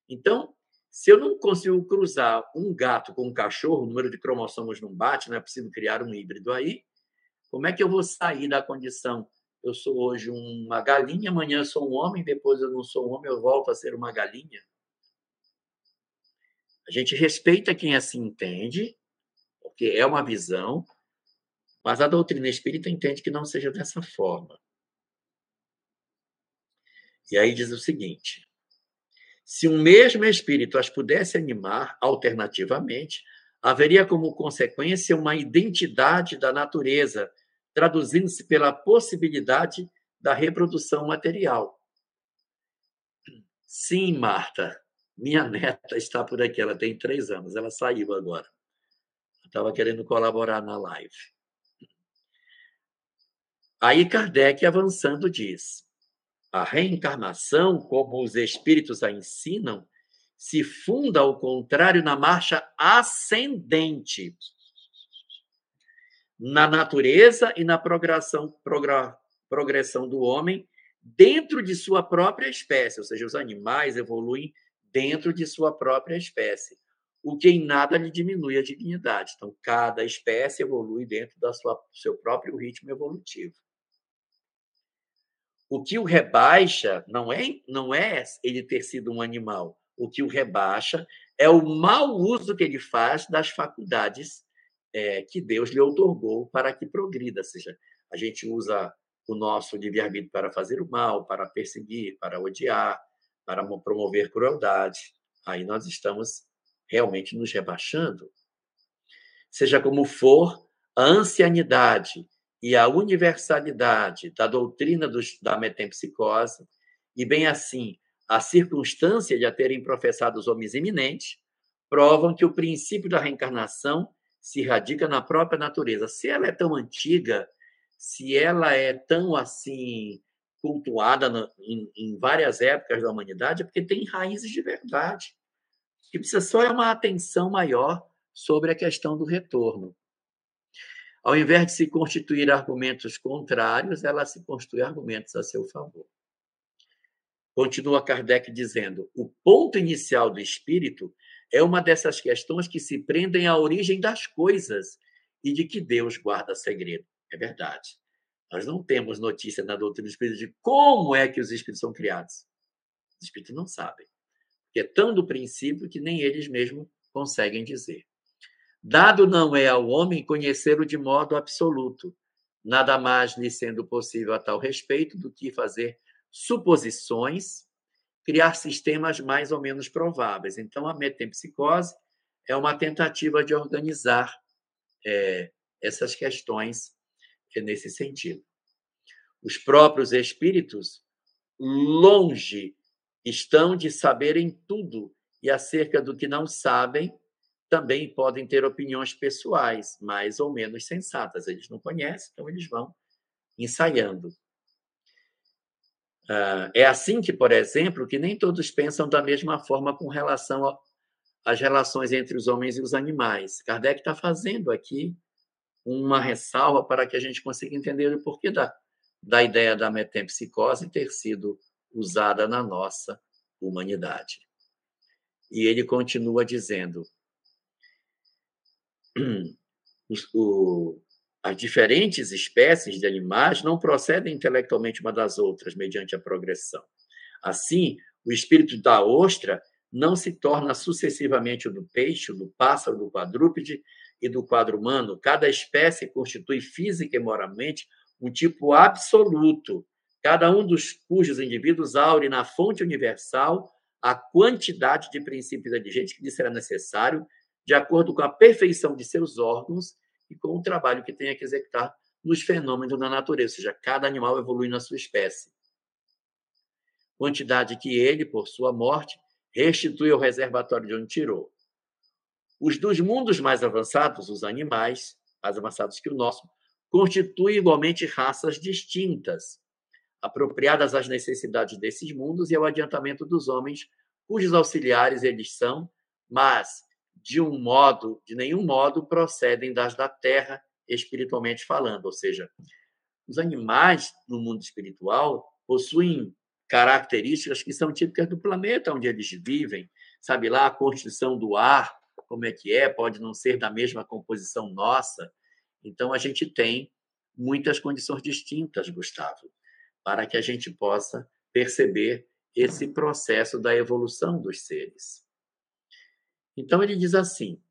[0.09, 0.55] Então,
[0.91, 4.95] se eu não consigo cruzar um gato com um cachorro, o número de cromossomos não
[4.95, 6.85] bate, não é possível criar um híbrido aí,
[7.51, 9.29] como é que eu vou sair da condição
[9.65, 13.31] eu sou hoje uma galinha, amanhã sou um homem, depois eu não sou um homem,
[13.31, 14.61] eu volto a ser uma galinha.
[16.87, 18.97] A gente respeita quem assim entende,
[19.61, 20.85] porque é uma visão,
[21.85, 24.61] mas a doutrina espírita entende que não seja dessa forma.
[27.31, 28.47] E aí diz o seguinte:
[29.45, 33.23] se um mesmo espírito as pudesse animar alternativamente,
[33.63, 37.33] haveria como consequência uma identidade da natureza
[37.73, 41.81] traduzindo-se pela possibilidade da reprodução material.
[43.67, 44.81] Sim, Marta,
[45.17, 48.49] minha neta está por aqui, ela tem três anos, ela saiu agora.
[49.45, 51.15] Estava querendo colaborar na live.
[53.81, 55.87] Aí Kardec, avançando, diz:
[56.51, 59.87] a reencarnação, como os espíritos a ensinam,
[60.37, 64.37] se funda, ao contrário, na marcha ascendente
[66.39, 68.55] na natureza e na progressão,
[69.49, 70.69] progressão do homem
[71.03, 74.53] dentro de sua própria espécie, ou seja, os animais evoluem
[74.95, 76.79] dentro de sua própria espécie,
[77.21, 79.33] o que em nada lhe diminui a dignidade.
[79.37, 81.51] Então, cada espécie evolui dentro do
[81.93, 83.55] seu próprio ritmo evolutivo.
[85.69, 89.77] O que o rebaixa não é, não é ele ter sido um animal.
[89.97, 91.05] O que o rebaixa
[91.37, 94.45] é o mau uso que ele faz das faculdades
[94.93, 97.41] é, que Deus lhe otorgou para que progrida.
[97.41, 97.77] Ou seja,
[98.13, 98.95] a gente usa
[99.27, 103.01] o nosso livre-arbítrio para fazer o mal, para perseguir, para odiar,
[103.45, 105.01] para promover crueldade.
[105.47, 106.43] Aí nós estamos
[106.89, 108.31] realmente nos rebaixando.
[109.51, 110.67] Seja como for,
[110.97, 112.27] a ancianidade
[112.63, 116.67] e a universalidade da doutrina dos, da metempsicose,
[117.17, 121.39] e bem assim, a circunstância de a terem professado os homens eminentes,
[121.89, 124.09] provam que o princípio da reencarnação
[124.41, 126.09] se radica na própria natureza.
[126.09, 127.49] Se ela é tão antiga,
[127.99, 130.21] se ela é tão assim
[130.65, 135.37] cultuada em, em, várias épocas da humanidade, é porque tem raízes de verdade.
[136.11, 138.03] Que precisa só é uma atenção maior
[138.33, 139.95] sobre a questão do retorno.
[141.23, 146.07] Ao invés de se constituir argumentos contrários, ela se constitui argumentos a seu favor.
[147.55, 151.15] Continua Kardec dizendo: o ponto inicial do espírito
[151.53, 154.99] é uma dessas questões que se prendem à origem das coisas
[155.43, 157.05] e de que Deus guarda segredo.
[157.31, 157.99] É verdade.
[158.51, 161.93] Nós não temos notícia na doutrina do Espírito de como é que os espíritos são
[161.93, 162.47] criados.
[163.21, 164.07] Os espíritos não sabem.
[164.67, 168.05] Porque é tão do princípio que nem eles mesmos conseguem dizer.
[168.83, 172.15] Dado não é ao homem conhecê-lo de modo absoluto,
[172.63, 175.99] nada mais lhe sendo possível a tal respeito do que fazer
[176.31, 177.65] suposições
[178.25, 180.59] criar sistemas mais ou menos prováveis.
[180.59, 181.95] Então, a metempsicose
[182.49, 184.35] é uma tentativa de organizar
[185.07, 186.93] é, essas questões
[187.61, 188.45] nesse sentido.
[189.43, 191.03] Os próprios espíritos,
[191.59, 192.75] longe
[193.25, 197.15] estão de saberem tudo e acerca do que não sabem,
[197.69, 201.49] também podem ter opiniões pessoais, mais ou menos sensatas.
[201.49, 202.95] Eles não conhecem, então eles vão
[203.59, 204.29] ensaiando.
[206.31, 210.79] Uh, é assim que, por exemplo, que nem todos pensam da mesma forma com relação
[211.45, 213.61] às relações entre os homens e os animais.
[213.63, 215.15] Kardec está fazendo aqui
[215.85, 218.75] uma ressalva para que a gente consiga entender o porquê da,
[219.23, 221.59] da ideia da metempsicose ter sido
[221.93, 223.21] usada na nossa
[223.61, 224.41] humanidade.
[225.51, 227.03] E ele continua dizendo:
[230.35, 231.01] o,
[231.43, 236.83] as diferentes espécies de animais não procedem intelectualmente uma das outras mediante a progressão.
[237.43, 239.63] Assim, o espírito da ostra
[239.93, 243.83] não se torna sucessivamente o do peixe, o do pássaro, do quadrúpede
[244.21, 245.19] e do quadro humano.
[245.19, 247.87] Cada espécie constitui física e moralmente
[248.21, 249.87] um tipo absoluto,
[250.23, 256.23] cada um dos cujos indivíduos aure na fonte universal a quantidade de princípios inteligentes que
[256.23, 257.27] lhe será necessário,
[257.67, 259.95] de acordo com a perfeição de seus órgãos
[260.31, 264.07] e com o trabalho que tenha que executar nos fenômenos da natureza, ou seja, cada
[264.07, 265.51] animal evolui na sua espécie.
[267.17, 269.19] Quantidade que ele, por sua morte,
[269.55, 271.54] restitui ao reservatório de onde tirou.
[272.67, 276.49] Os dos mundos mais avançados, os animais, mais avançados que o nosso,
[276.89, 279.61] constituem igualmente raças distintas,
[280.23, 283.87] apropriadas às necessidades desses mundos e ao adiantamento dos homens,
[284.27, 285.91] cujos auxiliares eles são,
[286.27, 286.85] mas
[287.15, 290.59] de um modo, de nenhum modo procedem das da terra
[290.89, 292.49] espiritualmente falando, ou seja,
[293.29, 296.35] os animais no mundo espiritual possuem
[296.67, 299.87] características que são típicas do planeta onde eles vivem,
[300.19, 302.03] sabe lá a constituição do ar,
[302.35, 305.33] como é que é, pode não ser da mesma composição nossa.
[305.85, 306.93] Então a gente tem
[307.37, 309.53] muitas condições distintas, Gustavo,
[310.03, 315.25] para que a gente possa perceber esse processo da evolução dos seres.
[316.57, 317.63] Então ele diz assim: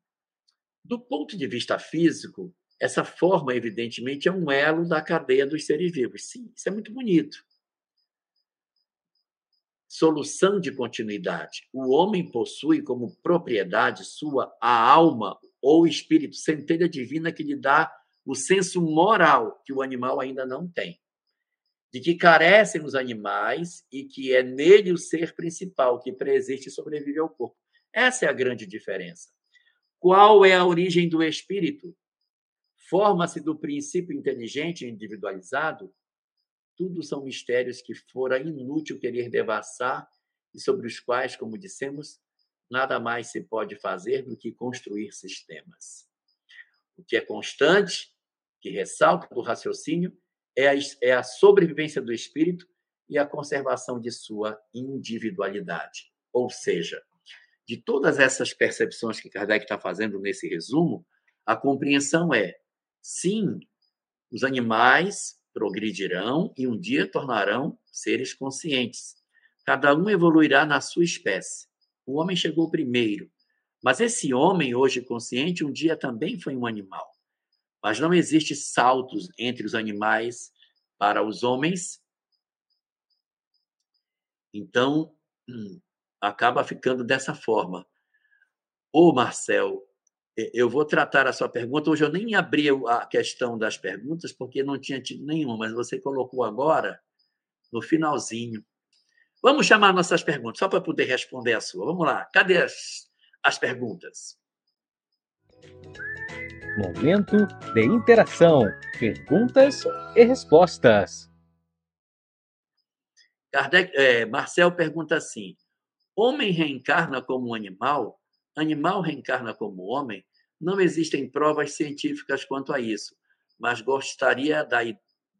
[0.82, 5.92] do ponto de vista físico, essa forma, evidentemente, é um elo da cadeia dos seres
[5.92, 6.24] vivos.
[6.24, 7.44] Sim, isso é muito bonito.
[9.96, 11.68] Solução de continuidade.
[11.72, 17.94] O homem possui como propriedade sua a alma ou espírito, centelha divina que lhe dá
[18.26, 21.00] o senso moral que o animal ainda não tem.
[21.92, 26.72] De que carecem os animais e que é nele o ser principal que preexiste e
[26.72, 27.56] sobrevive ao corpo.
[27.92, 29.28] Essa é a grande diferença.
[30.00, 31.96] Qual é a origem do espírito?
[32.90, 35.94] Forma-se do princípio inteligente individualizado?
[36.76, 40.08] Tudo são mistérios que fora inútil querer devassar
[40.52, 42.20] e sobre os quais, como dissemos,
[42.70, 46.08] nada mais se pode fazer do que construir sistemas.
[46.96, 48.12] O que é constante,
[48.60, 50.16] que ressalta do raciocínio,
[50.56, 52.66] é a, é a sobrevivência do espírito
[53.08, 56.12] e a conservação de sua individualidade.
[56.32, 57.02] Ou seja,
[57.66, 61.06] de todas essas percepções que Kardec está fazendo nesse resumo,
[61.44, 62.56] a compreensão é:
[63.02, 63.58] sim,
[64.30, 69.14] os animais progredirão e um dia tornarão seres conscientes.
[69.64, 71.68] Cada um evoluirá na sua espécie.
[72.04, 73.30] O homem chegou primeiro,
[73.82, 77.08] mas esse homem, hoje consciente, um dia também foi um animal.
[77.82, 80.52] Mas não existe saltos entre os animais
[80.98, 82.02] para os homens.
[84.52, 85.14] Então,
[85.48, 85.80] hum,
[86.20, 87.86] acaba ficando dessa forma.
[88.92, 89.82] Ô, Marcel,
[90.36, 91.90] eu vou tratar a sua pergunta.
[91.90, 96.00] Hoje eu nem abri a questão das perguntas, porque não tinha tido nenhuma, mas você
[96.00, 97.00] colocou agora
[97.72, 98.64] no finalzinho.
[99.42, 101.86] Vamos chamar nossas perguntas, só para poder responder a sua.
[101.86, 102.24] Vamos lá.
[102.32, 103.08] Cadê as,
[103.42, 104.38] as perguntas?
[106.78, 108.62] Momento de interação.
[108.98, 109.84] Perguntas
[110.16, 111.30] e respostas.
[113.52, 115.56] Kardec, é, Marcel pergunta assim:
[116.16, 118.20] Homem reencarna como animal,
[118.56, 120.24] animal reencarna como homem,
[120.60, 123.16] não existem provas científicas quanto a isso,
[123.58, 124.80] mas gostaria da,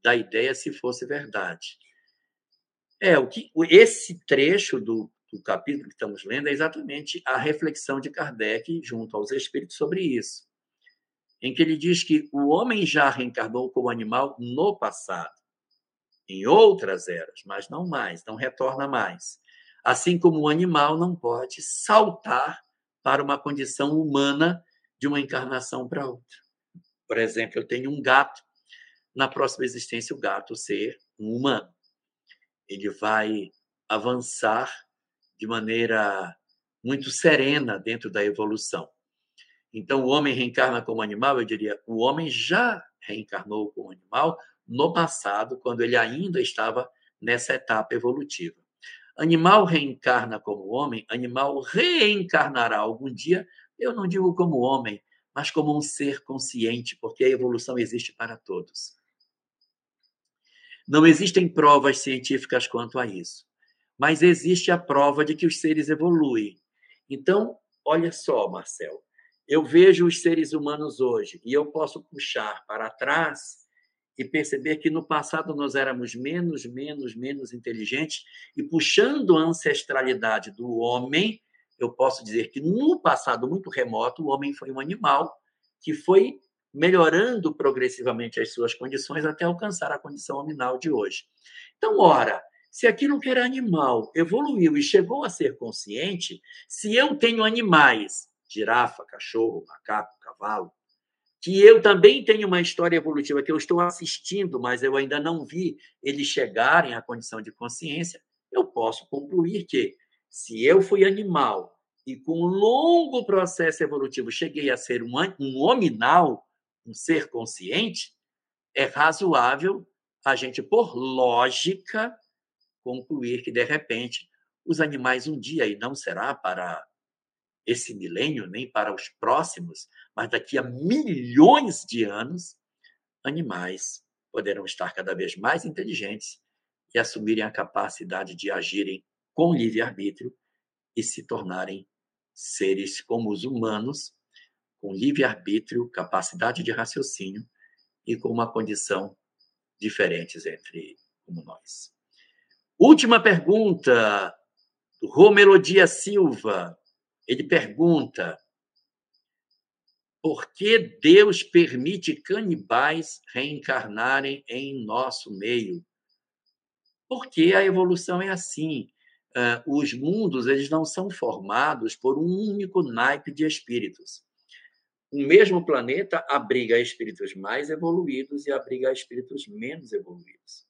[0.03, 1.79] da ideia se fosse verdade.
[3.01, 8.01] É, o que esse trecho do, do capítulo que estamos lendo é exatamente a reflexão
[8.01, 10.47] de Kardec junto aos espíritos sobre isso,
[11.43, 15.35] em que ele diz que o homem já reencarnou como animal no passado,
[16.29, 19.39] em outras eras, mas não mais, não retorna mais.
[19.85, 22.64] Assim como o animal não pode saltar
[23.05, 24.65] para uma condição humana
[24.99, 26.39] de uma encarnação para outra.
[27.07, 28.43] Por exemplo, eu tenho um gato,
[29.15, 31.69] na próxima existência, o gato ser um humano.
[32.67, 33.51] Ele vai
[33.87, 34.73] avançar
[35.39, 36.35] de maneira
[36.83, 38.89] muito serena dentro da evolução.
[39.71, 44.95] Então, o homem reencarna como animal, eu diria, o homem já reencarnou como animal no
[44.95, 46.91] passado, quando ele ainda estava
[47.21, 48.64] nessa etapa evolutiva.
[49.17, 53.47] Animal reencarna como homem, animal reencarnará algum dia,
[53.79, 55.03] eu não digo como homem,
[55.35, 58.97] mas como um ser consciente, porque a evolução existe para todos.
[60.87, 63.47] Não existem provas científicas quanto a isso,
[63.97, 66.61] mas existe a prova de que os seres evoluem.
[67.09, 69.03] Então, olha só, Marcel,
[69.47, 73.64] eu vejo os seres humanos hoje e eu posso puxar para trás
[74.17, 78.25] e perceber que no passado nós éramos menos, menos, menos inteligentes
[78.57, 81.41] e puxando a ancestralidade do homem,
[81.79, 85.35] eu posso dizer que no passado muito remoto o homem foi um animal
[85.81, 86.39] que foi
[86.73, 91.25] melhorando progressivamente as suas condições até alcançar a condição nominal de hoje.
[91.77, 97.15] Então, ora, se aquilo que era animal evoluiu e chegou a ser consciente, se eu
[97.17, 100.73] tenho animais, girafa, cachorro, macaco, cavalo,
[101.45, 105.45] que eu também tenho uma história evolutiva que eu estou assistindo, mas eu ainda não
[105.45, 108.19] vi eles chegarem à condição de consciência,
[108.51, 109.95] eu posso concluir que,
[110.31, 115.61] se eu fui animal e com um longo processo evolutivo cheguei a ser um, um
[115.61, 116.49] hominal,
[116.87, 118.15] um ser consciente,
[118.75, 119.87] é razoável
[120.25, 122.17] a gente, por lógica,
[122.83, 124.31] concluir que, de repente,
[124.65, 126.83] os animais um dia, e não será para
[127.67, 132.57] esse milênio, nem para os próximos, mas daqui a milhões de anos,
[133.25, 136.41] animais poderão estar cada vez mais inteligentes
[136.95, 140.35] e assumirem a capacidade de agirem com livre-arbítrio
[140.97, 141.89] e se tornarem
[142.33, 144.15] seres como os humanos,
[144.81, 147.49] com livre-arbítrio, capacidade de raciocínio
[148.07, 149.17] e com uma condição
[149.81, 151.93] diferentes entre como nós.
[152.79, 154.35] Última pergunta
[155.01, 156.77] do Romelodia Silva.
[157.27, 158.39] Ele pergunta:
[160.23, 165.85] por que Deus permite canibais reencarnarem em nosso meio?
[167.09, 168.89] Porque a evolução é assim.
[169.37, 174.23] Uh, os mundos eles não são formados por um único naipe de espíritos.
[175.13, 180.67] O mesmo planeta abriga espíritos mais evoluídos e abriga espíritos menos evoluídos.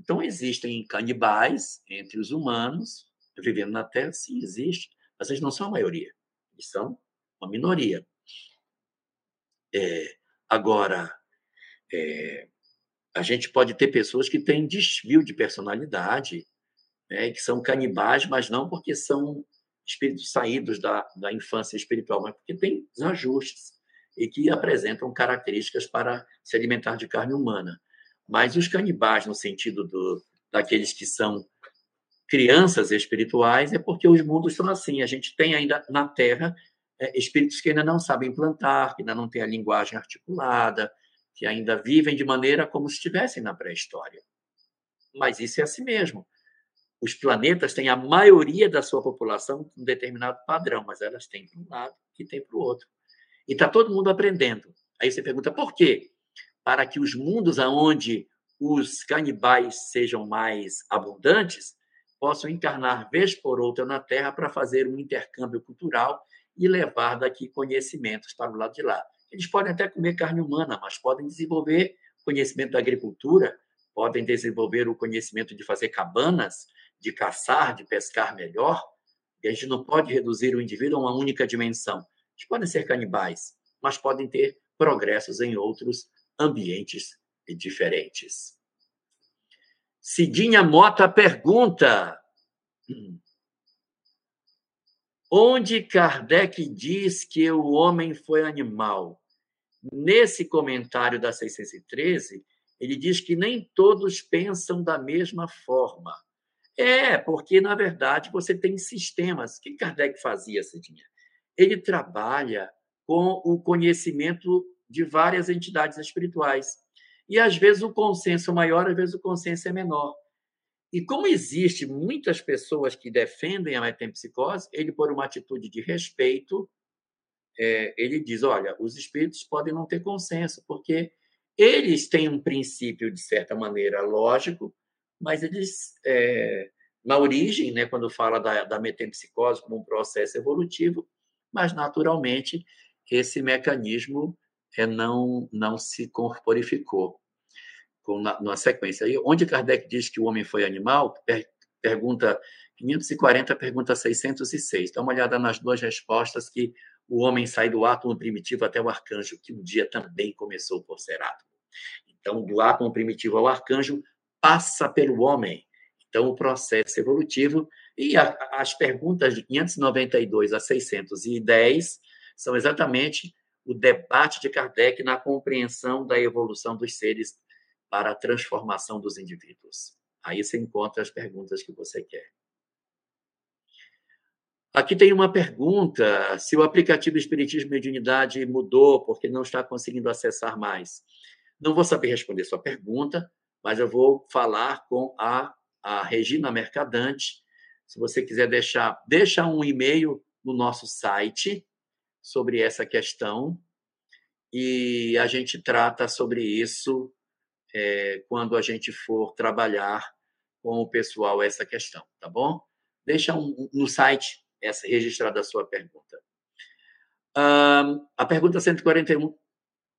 [0.00, 3.06] Então, existem canibais entre os humanos,
[3.38, 4.90] vivendo na Terra, sim, existe,
[5.20, 6.10] mas eles não são a maioria,
[6.54, 6.98] eles são
[7.38, 8.04] uma minoria.
[9.74, 10.16] É,
[10.48, 11.14] agora,
[11.92, 12.48] é,
[13.14, 16.46] a gente pode ter pessoas que têm desvio de personalidade,
[17.10, 19.44] né, que são canibais, mas não porque são
[19.86, 23.72] espíritos saídos da, da infância espiritual, mas porque têm desajustes
[24.16, 27.78] e que apresentam características para se alimentar de carne humana.
[28.26, 31.46] Mas os canibais, no sentido do, daqueles que são
[32.30, 35.02] crianças espirituais, é porque os mundos são assim.
[35.02, 36.54] A gente tem ainda na Terra
[36.98, 40.92] é, espíritos que ainda não sabem plantar, que ainda não têm a linguagem articulada,
[41.34, 44.22] que ainda vivem de maneira como se estivessem na pré-história.
[45.12, 46.24] Mas isso é assim mesmo.
[47.00, 51.60] Os planetas têm a maioria da sua população um determinado padrão, mas elas têm para
[51.60, 52.86] um lado e têm para o outro.
[53.48, 54.72] E está todo mundo aprendendo.
[55.02, 56.12] Aí você pergunta por quê?
[56.62, 58.28] Para que os mundos aonde
[58.60, 61.74] os canibais sejam mais abundantes
[62.20, 66.22] possam encarnar vez por outra na Terra para fazer um intercâmbio cultural
[66.56, 69.02] e levar daqui conhecimentos para o lado de lá.
[69.32, 73.58] Eles podem até comer carne humana, mas podem desenvolver conhecimento da agricultura,
[73.94, 76.66] podem desenvolver o conhecimento de fazer cabanas,
[77.00, 78.84] de caçar, de pescar melhor.
[79.42, 82.04] E a gente não pode reduzir o indivíduo a uma única dimensão.
[82.36, 87.18] Eles podem ser canibais, mas podem ter progressos em outros ambientes
[87.56, 88.59] diferentes.
[90.00, 92.18] Cidinha Mota pergunta:
[95.30, 99.20] onde Kardec diz que o homem foi animal?
[99.92, 102.44] Nesse comentário da 613,
[102.80, 106.14] ele diz que nem todos pensam da mesma forma.
[106.76, 109.58] É, porque, na verdade, você tem sistemas.
[109.58, 111.04] O que Kardec fazia, Cidinha?
[111.56, 112.70] Ele trabalha
[113.06, 116.78] com o conhecimento de várias entidades espirituais.
[117.30, 120.16] E, às vezes, o consenso é maior, às vezes, o consenso é menor.
[120.92, 126.68] E como existe muitas pessoas que defendem a metempsicose, ele, por uma atitude de respeito,
[127.56, 131.12] é, ele diz: olha, os espíritos podem não ter consenso, porque
[131.56, 134.74] eles têm um princípio, de certa maneira, lógico,
[135.20, 136.70] mas eles, é,
[137.04, 141.08] na origem, né, quando fala da, da metempsicose como um processo evolutivo,
[141.52, 142.64] mas naturalmente
[143.10, 144.38] esse mecanismo
[144.76, 147.20] é, não, não se corporificou
[148.02, 149.06] com, na, sequência.
[149.06, 151.46] Aí, onde Kardec diz que o homem foi animal, per,
[151.80, 152.40] pergunta
[152.76, 154.92] 540, pergunta 606.
[154.92, 156.72] Dá uma olhada nas duas respostas que
[157.08, 160.98] o homem sai do átomo primitivo até o arcanjo, que um dia também começou por
[160.98, 161.50] ser átomo.
[162.20, 164.02] Então, do átomo primitivo ao arcanjo,
[164.40, 165.64] passa pelo homem.
[166.08, 167.68] Então, o processo evolutivo.
[167.96, 172.00] E a, as perguntas de 592 a 610
[172.36, 173.34] são exatamente
[173.64, 177.38] o debate de Kardec na compreensão da evolução dos seres
[177.88, 179.96] para a transformação dos indivíduos.
[180.22, 182.30] Aí você encontra as perguntas que você quer.
[184.72, 190.08] Aqui tem uma pergunta: se o aplicativo Espiritismo e Mediunidade mudou porque não está conseguindo
[190.08, 191.02] acessar mais.
[191.60, 193.30] Não vou saber responder sua pergunta,
[193.62, 197.42] mas eu vou falar com a, a Regina Mercadante.
[197.86, 201.66] Se você quiser deixar, deixa um e-mail no nosso site
[202.22, 203.58] sobre essa questão
[204.52, 207.12] e a gente trata sobre isso
[207.74, 210.04] é, quando a gente for trabalhar
[210.62, 212.60] com o pessoal essa questão, tá bom?
[213.06, 216.20] Deixa um, no site essa registrada a sua pergunta.
[217.36, 219.34] Um, a pergunta 141,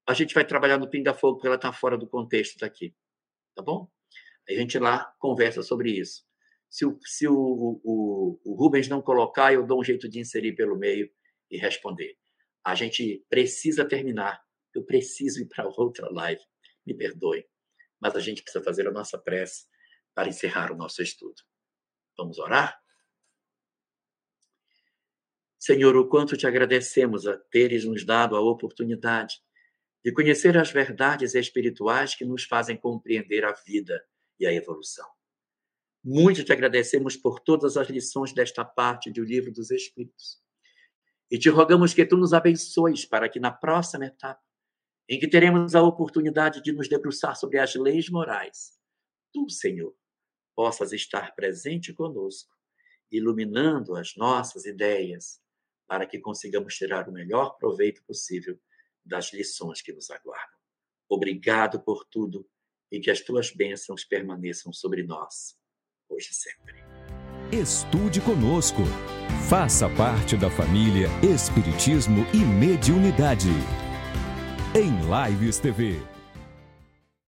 [0.07, 2.93] a gente vai trabalhar no Pinga Fogo, porque ela está fora do contexto daqui,
[3.55, 3.89] tá bom?
[4.49, 6.23] A gente lá conversa sobre isso.
[6.69, 7.33] Se o, se o,
[7.83, 11.09] o, o Rubens não colocar, eu dou um jeito de inserir pelo meio
[11.51, 12.17] e responder.
[12.63, 14.41] A gente precisa terminar.
[14.73, 16.41] Eu preciso ir para outra live.
[16.85, 17.45] Me perdoe.
[17.99, 19.65] Mas a gente precisa fazer a nossa prece
[20.15, 21.41] para encerrar o nosso estudo.
[22.17, 22.79] Vamos orar?
[25.59, 29.35] Senhor, o quanto te agradecemos a teres nos dado a oportunidade
[30.03, 34.03] de conhecer as verdades espirituais que nos fazem compreender a vida
[34.39, 35.07] e a evolução.
[36.03, 40.40] Muito te agradecemos por todas as lições desta parte do Livro dos Espíritos.
[41.31, 44.43] E te rogamos que tu nos abençoes para que na próxima etapa,
[45.07, 48.77] em que teremos a oportunidade de nos debruçar sobre as leis morais,
[49.33, 49.95] tu, Senhor,
[50.53, 52.53] possas estar presente conosco,
[53.09, 55.41] iluminando as nossas ideias,
[55.87, 58.59] para que consigamos tirar o melhor proveito possível
[59.05, 60.59] das lições que nos aguardam.
[61.09, 62.45] Obrigado por tudo
[62.91, 65.57] e que as tuas bênçãos permaneçam sobre nós,
[66.09, 66.75] hoje e sempre.
[67.51, 68.81] Estude conosco.
[69.51, 73.51] Faça parte da família Espiritismo e Mediunidade.
[74.73, 74.97] Em
[75.27, 76.10] Lives TV.